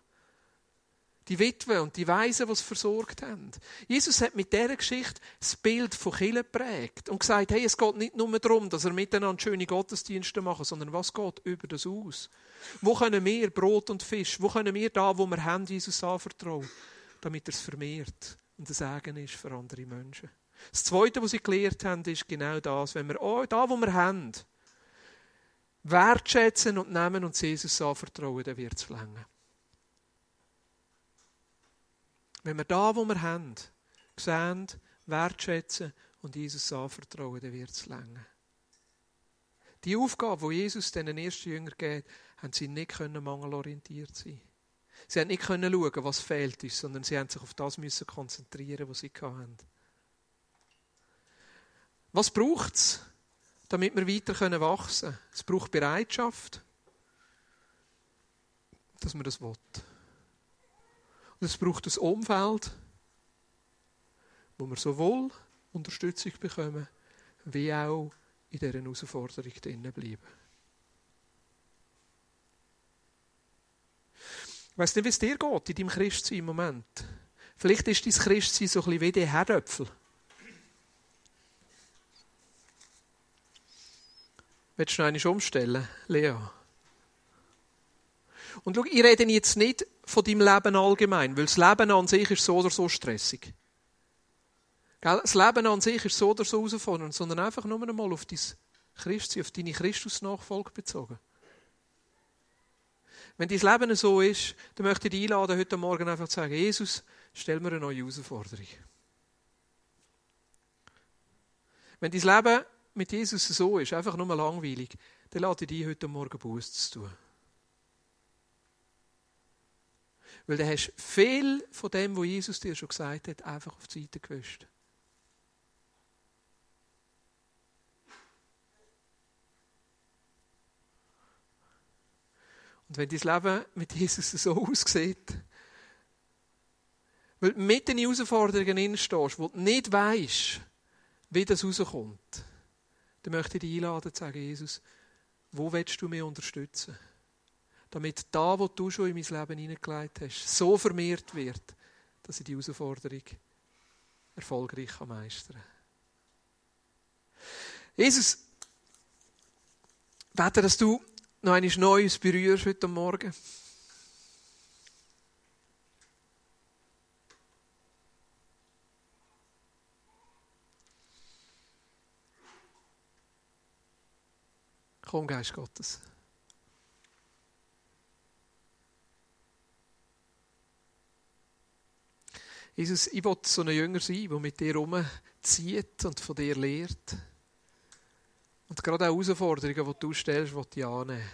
Die 1.28 1.38
Witwe 1.38 1.82
und 1.82 1.96
die 1.98 2.08
Weisen, 2.08 2.48
die 2.48 2.54
es 2.54 2.62
versorgt 2.62 3.22
haben. 3.22 3.52
Jesus 3.88 4.22
hat 4.22 4.36
mit 4.36 4.52
dieser 4.52 4.76
Geschichte 4.76 5.22
das 5.40 5.56
Bild 5.56 5.94
von 5.94 6.14
Kirche 6.14 6.44
geprägt 6.44 7.10
und 7.10 7.20
gesagt, 7.20 7.52
hey, 7.52 7.64
es 7.64 7.78
geht 7.78 7.96
nicht 7.96 8.16
nur 8.16 8.40
darum, 8.40 8.70
dass 8.70 8.86
er 8.86 8.94
miteinander 8.94 9.42
schöne 9.42 9.66
Gottesdienste 9.68 10.42
machen, 10.42 10.66
sondern 10.66 10.92
was 10.92 11.14
geht 11.14 11.40
über 11.44 11.68
das 11.68 11.86
aus? 11.86 12.30
Wo 12.82 12.96
können 12.96 13.24
wir 13.24 13.50
Brot 13.52 13.90
und 13.90 14.02
Fisch, 14.04 14.42
wo 14.42 14.50
können 14.50 14.74
wir 14.74 14.90
da, 14.90 15.18
wo 15.18 15.28
wir 15.28 15.44
haben, 15.44 15.66
Jesus 15.66 16.04
anvertrauen, 16.04 16.68
damit 17.22 17.48
er 17.48 17.54
es 17.54 17.62
vermehrt 17.62 18.38
und 18.58 18.70
ein 18.70 18.74
Segen 18.74 19.18
ist 19.18 19.36
für 19.36 19.52
andere 19.52 19.86
Menschen. 19.86 20.30
Das 20.72 20.84
Zweite, 20.84 21.22
was 21.22 21.32
sie 21.32 21.42
gelernt 21.42 21.84
haben, 21.84 22.04
ist 22.04 22.28
genau 22.28 22.60
das, 22.60 22.94
wenn 22.94 23.08
wir 23.08 23.22
oh, 23.22 23.44
da, 23.46 23.68
wo 23.68 23.76
wir 23.78 23.94
haben, 23.94 24.32
wertschätzen 25.84 26.78
und 26.78 26.92
nehmen 26.92 27.24
und 27.24 27.40
Jesus 27.42 27.82
anvertrauen, 27.82 28.44
dann 28.44 28.58
wird 28.58 28.76
es 28.76 28.90
länger. 28.90 29.26
Wenn 32.44 32.58
wir 32.58 32.66
da, 32.66 32.96
wo 32.96 33.06
wir 33.06 33.22
haben, 33.22 33.56
sehen, 34.18 34.68
wertschätzen 35.06 35.94
und 36.22 36.36
Jesus 36.36 36.72
anvertrauen, 36.74 37.40
dann 37.40 37.54
wird 37.54 37.70
es 37.70 37.86
länger. 37.86 38.26
Die 39.84 39.96
Aufgabe, 39.96 40.50
die 40.50 40.58
Jesus 40.58 40.92
den 40.92 41.18
ersten 41.18 41.50
Jüngern 41.50 41.74
gibt, 41.78 42.08
haben 42.38 42.54
sie 42.54 42.68
nicht 42.68 43.00
mangelorientiert 43.00 44.16
sein. 44.16 44.42
Sie 45.08 45.20
haben 45.20 45.28
nicht 45.28 45.44
schauen, 45.44 45.92
was 46.04 46.20
fehlt 46.20 46.64
uns, 46.64 46.80
sondern 46.80 47.04
sie 47.04 47.18
haben 47.18 47.30
sich 47.30 47.42
auf 47.42 47.54
das 47.54 47.78
müssen 47.78 48.06
konzentrieren, 48.06 48.88
was 48.88 49.00
sie 49.00 49.12
hatten. 49.20 49.58
Was 52.14 52.30
braucht 52.30 52.76
es, 52.76 53.02
damit 53.70 53.96
wir 53.96 54.08
weiter 54.08 54.62
wachsen 54.62 55.10
können? 55.10 55.20
Es 55.34 55.44
braucht 55.44 55.72
Bereitschaft, 55.72 56.62
dass 59.00 59.14
man 59.14 59.24
das 59.24 59.42
will. 59.42 59.54
Es 61.44 61.58
braucht 61.58 61.88
ein 61.88 61.98
Umfeld, 61.98 62.72
wo 64.60 64.68
wir 64.68 64.76
sowohl 64.76 65.32
Unterstützung 65.74 66.34
bekommen, 66.40 66.88
wie 67.46 67.74
auch 67.74 68.12
in 68.52 68.60
dieser 68.60 68.80
Herausforderung 68.80 69.52
drinnen 69.60 69.92
bleiben. 69.92 70.22
Ich 74.72 74.78
weiss 74.78 74.96
nicht, 74.96 75.04
wie 75.04 75.10
es 75.10 75.18
dir 75.18 75.38
geht 75.38 75.70
in 75.70 75.76
deinem 75.76 75.90
Christsein 75.90 76.38
im 76.38 76.46
Moment. 76.46 77.06
Vielleicht 77.58 77.88
ist 77.88 78.06
dein 78.06 78.14
Christsein 78.14 78.68
so 78.68 78.82
ein 78.82 78.86
bisschen 78.86 79.02
wie 79.02 79.12
die 79.12 79.28
Herdöpfel. 79.28 79.88
Willst 84.78 84.98
du 84.98 85.12
noch 85.12 85.26
umstellen, 85.26 85.88
Lea? 86.08 86.36
Und 88.64 88.76
schau, 88.76 88.86
ich 88.86 89.04
rede 89.04 89.24
jetzt 89.26 89.56
nicht 89.58 89.86
von 90.06 90.24
deinem 90.24 90.42
Leben 90.42 90.76
allgemein, 90.76 91.38
weil 91.38 91.46
das 91.46 91.58
Leben 91.58 91.92
an 91.92 92.08
sich 92.08 92.30
ist 92.30 92.44
so 92.44 92.58
oder 92.58 92.70
so 92.70 92.90
stressig. 92.90 93.54
Das 95.02 95.34
Leben 95.34 95.66
an 95.66 95.82
sich 95.82 96.06
ist 96.06 96.18
so 96.18 96.32
oder 96.32 96.46
so 96.46 96.60
herausfordernd, 96.60 97.14
sondern 97.14 97.40
einfach 97.40 97.66
nur 97.66 97.82
einmal 97.82 98.14
auf 98.14 98.26
dein 98.26 98.40
Christsein, 98.96 99.42
auf 99.42 99.52
deine 99.52 99.72
Christusnachfolge 99.72 100.72
bezogen. 100.72 101.18
Wenn 103.38 103.50
dein 103.50 103.60
Leben 103.60 103.96
so 103.96 104.22
ist, 104.22 104.56
dann 104.76 104.86
möchte 104.86 105.08
ich 105.08 105.12
dich 105.12 105.24
einladen, 105.24 105.58
heute 105.58 105.78
Morgen 105.78 106.08
einfach 106.08 106.28
zu 106.28 106.36
sagen, 106.36 106.54
Jesus, 106.54 107.04
stell 107.34 107.60
mir 107.60 107.70
eine 107.70 107.80
neue 107.80 107.98
Herausforderung. 107.98 108.68
Wenn 112.00 112.12
dein 112.12 112.22
Leben 112.22 112.66
mit 112.94 113.12
Jesus 113.12 113.48
so 113.48 113.80
ist, 113.80 113.94
einfach 113.94 114.16
nur 114.18 114.36
langweilig, 114.36 114.90
dann 115.32 115.42
lade 115.42 115.64
ich 115.64 115.70
dich 115.70 115.86
heute 115.86 116.08
Morgen 116.08 116.38
Buß 116.38 116.72
zu 116.72 117.00
tun. 117.00 117.12
Weil 120.48 120.58
du 120.58 120.68
hast 120.68 120.92
viel 120.98 121.66
von 121.72 121.92
dem, 121.92 122.18
was 122.18 122.26
Jesus 122.26 122.60
dir 122.60 122.76
schon 122.76 122.90
gesagt 122.90 123.28
hat, 123.28 123.44
einfach 123.44 123.76
auf 123.78 123.88
die 123.88 124.02
Seite 124.02 124.20
gewischt. 124.20 124.68
Und 132.90 132.98
wenn 132.98 133.08
dein 133.08 133.20
Leben 133.20 133.66
mit 133.76 133.94
Jesus 133.94 134.32
so 134.32 134.68
aussieht, 134.68 135.34
weil 137.40 137.54
du 137.54 137.60
mitten 137.60 137.98
in 137.98 138.00
Herausforderungen 138.00 138.98
stehst, 138.98 139.40
wo 139.40 139.48
du 139.48 139.60
nicht 139.60 139.92
weißt, 139.92 140.60
wie 141.30 141.46
das 141.46 141.64
rauskommt, 141.64 142.44
dann 143.24 143.34
möchte 143.34 143.58
ich 143.58 143.62
dich 143.62 143.76
einladen, 143.76 144.14
zu 144.14 144.20
sagen, 144.20 144.42
Jesus, 144.42 144.82
wo 145.52 145.72
willst 145.72 146.02
du 146.02 146.10
mich 146.10 146.22
unterstützen? 146.22 146.98
Damit 147.92 148.26
da, 148.32 148.58
wo 148.58 148.68
du 148.70 148.90
schon 148.90 149.10
in 149.10 149.14
mein 149.14 149.24
Leben 149.24 149.60
hineingelegt 149.60 150.22
hast, 150.22 150.58
so 150.58 150.78
vermehrt 150.78 151.36
wird, 151.36 151.76
dass 152.24 152.40
ich 152.40 152.46
die 152.46 152.54
Herausforderung 152.54 153.24
erfolgreich 154.36 155.00
meistern 155.02 155.58
kann. 155.58 155.66
Jesus, 157.98 158.38
bete, 160.34 160.62
dass 160.62 160.78
du 160.78 161.04
noch 161.42 161.56
etwas 161.56 161.78
Neues 161.78 162.18
berührst 162.18 162.66
heute 162.66 162.88
Morgen. 162.88 163.34
Komm, 175.02 175.28
Geist 175.28 175.52
Gottes. 175.52 176.00
Jesus, 182.82 183.06
ich 183.14 183.24
will 183.24 183.38
so 183.44 183.62
ein 183.62 183.68
Jünger 183.68 184.00
sein, 184.00 184.28
der 184.28 184.40
mit 184.40 184.60
dir 184.60 184.76
rumzieht 184.76 186.04
und 186.04 186.20
von 186.20 186.36
dir 186.36 186.56
lehrt. 186.56 187.16
Und 188.68 188.84
gerade 188.84 189.08
auch 189.08 189.22
Herausforderungen, 189.22 189.86
die 189.86 190.00
du 190.00 190.14
stellst, 190.14 190.56
will 190.56 190.66
ich 190.74 190.84
annehmen. 190.84 191.30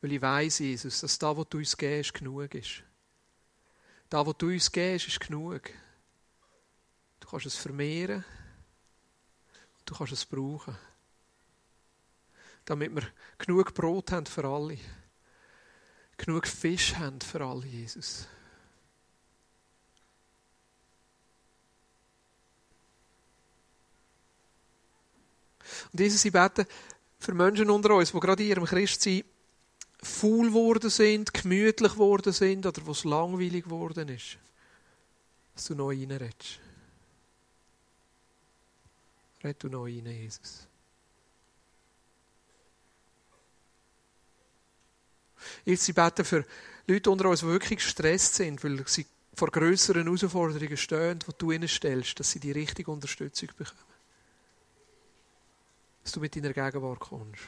Weil 0.00 0.12
ich 0.12 0.20
weiss, 0.20 0.58
Jesus, 0.58 1.02
dass 1.02 1.16
das, 1.20 1.36
was 1.36 1.48
du 1.48 1.58
uns 1.58 1.76
gibst, 1.76 2.14
genug 2.14 2.52
ist. 2.52 2.82
Das, 4.08 4.26
was 4.26 4.36
du 4.38 4.48
uns 4.48 4.72
gibst, 4.72 5.06
ist 5.06 5.20
genug. 5.20 5.70
Du 7.20 7.28
kannst 7.28 7.46
es 7.46 7.54
vermehren 7.54 8.24
und 9.78 9.82
du 9.88 9.94
kannst 9.94 10.14
es 10.14 10.26
brauchen. 10.26 10.76
Damit 12.64 12.92
wir 12.92 13.06
genug 13.38 13.72
Brot 13.72 14.10
haben 14.10 14.26
für 14.26 14.44
alle. 14.44 14.78
Genug 16.16 16.48
Fisch 16.48 16.96
haben 16.96 17.20
für 17.20 17.40
alle, 17.40 17.66
Jesus. 17.66 18.26
Und 25.92 26.00
Jesus, 26.00 26.24
ich 26.24 26.32
bete 26.32 26.66
für 27.18 27.34
Menschen 27.34 27.70
unter 27.70 27.94
uns, 27.94 28.12
die 28.12 28.20
gerade 28.20 28.42
in 28.42 28.48
ihrem 28.48 28.64
Christsein 28.64 29.24
faul 30.02 30.48
geworden 30.48 30.90
sind, 30.90 31.34
gemütlich 31.34 31.92
geworden 31.92 32.32
sind 32.32 32.64
oder 32.66 32.86
wo 32.86 32.92
es 32.92 33.04
langweilig 33.04 33.64
geworden 33.64 34.08
ist, 34.08 34.38
dass 35.54 35.66
du 35.66 35.74
neu 35.74 35.94
reinredest. 35.94 36.60
Red 39.42 39.62
du 39.62 39.68
neu 39.68 39.84
rein, 39.84 40.06
Jesus. 40.06 40.66
Ich 45.64 45.94
bete 45.94 46.24
für 46.24 46.44
Leute 46.86 47.10
unter 47.10 47.28
uns, 47.28 47.40
die 47.40 47.46
wirklich 47.46 47.78
gestresst 47.78 48.34
sind, 48.34 48.62
weil 48.62 48.86
sie 48.86 49.06
vor 49.34 49.50
grösseren 49.50 50.04
Herausforderungen 50.04 50.76
stehen, 50.76 51.18
die 51.20 51.32
du 51.38 51.52
ihnen 51.52 51.68
stellst, 51.68 52.20
dass 52.20 52.30
sie 52.30 52.40
die 52.40 52.52
richtige 52.52 52.90
Unterstützung 52.90 53.48
bekommen 53.56 53.78
dass 56.02 56.12
du 56.12 56.20
mit 56.20 56.34
deiner 56.36 56.52
Gegenwart 56.52 57.00
kommst. 57.00 57.42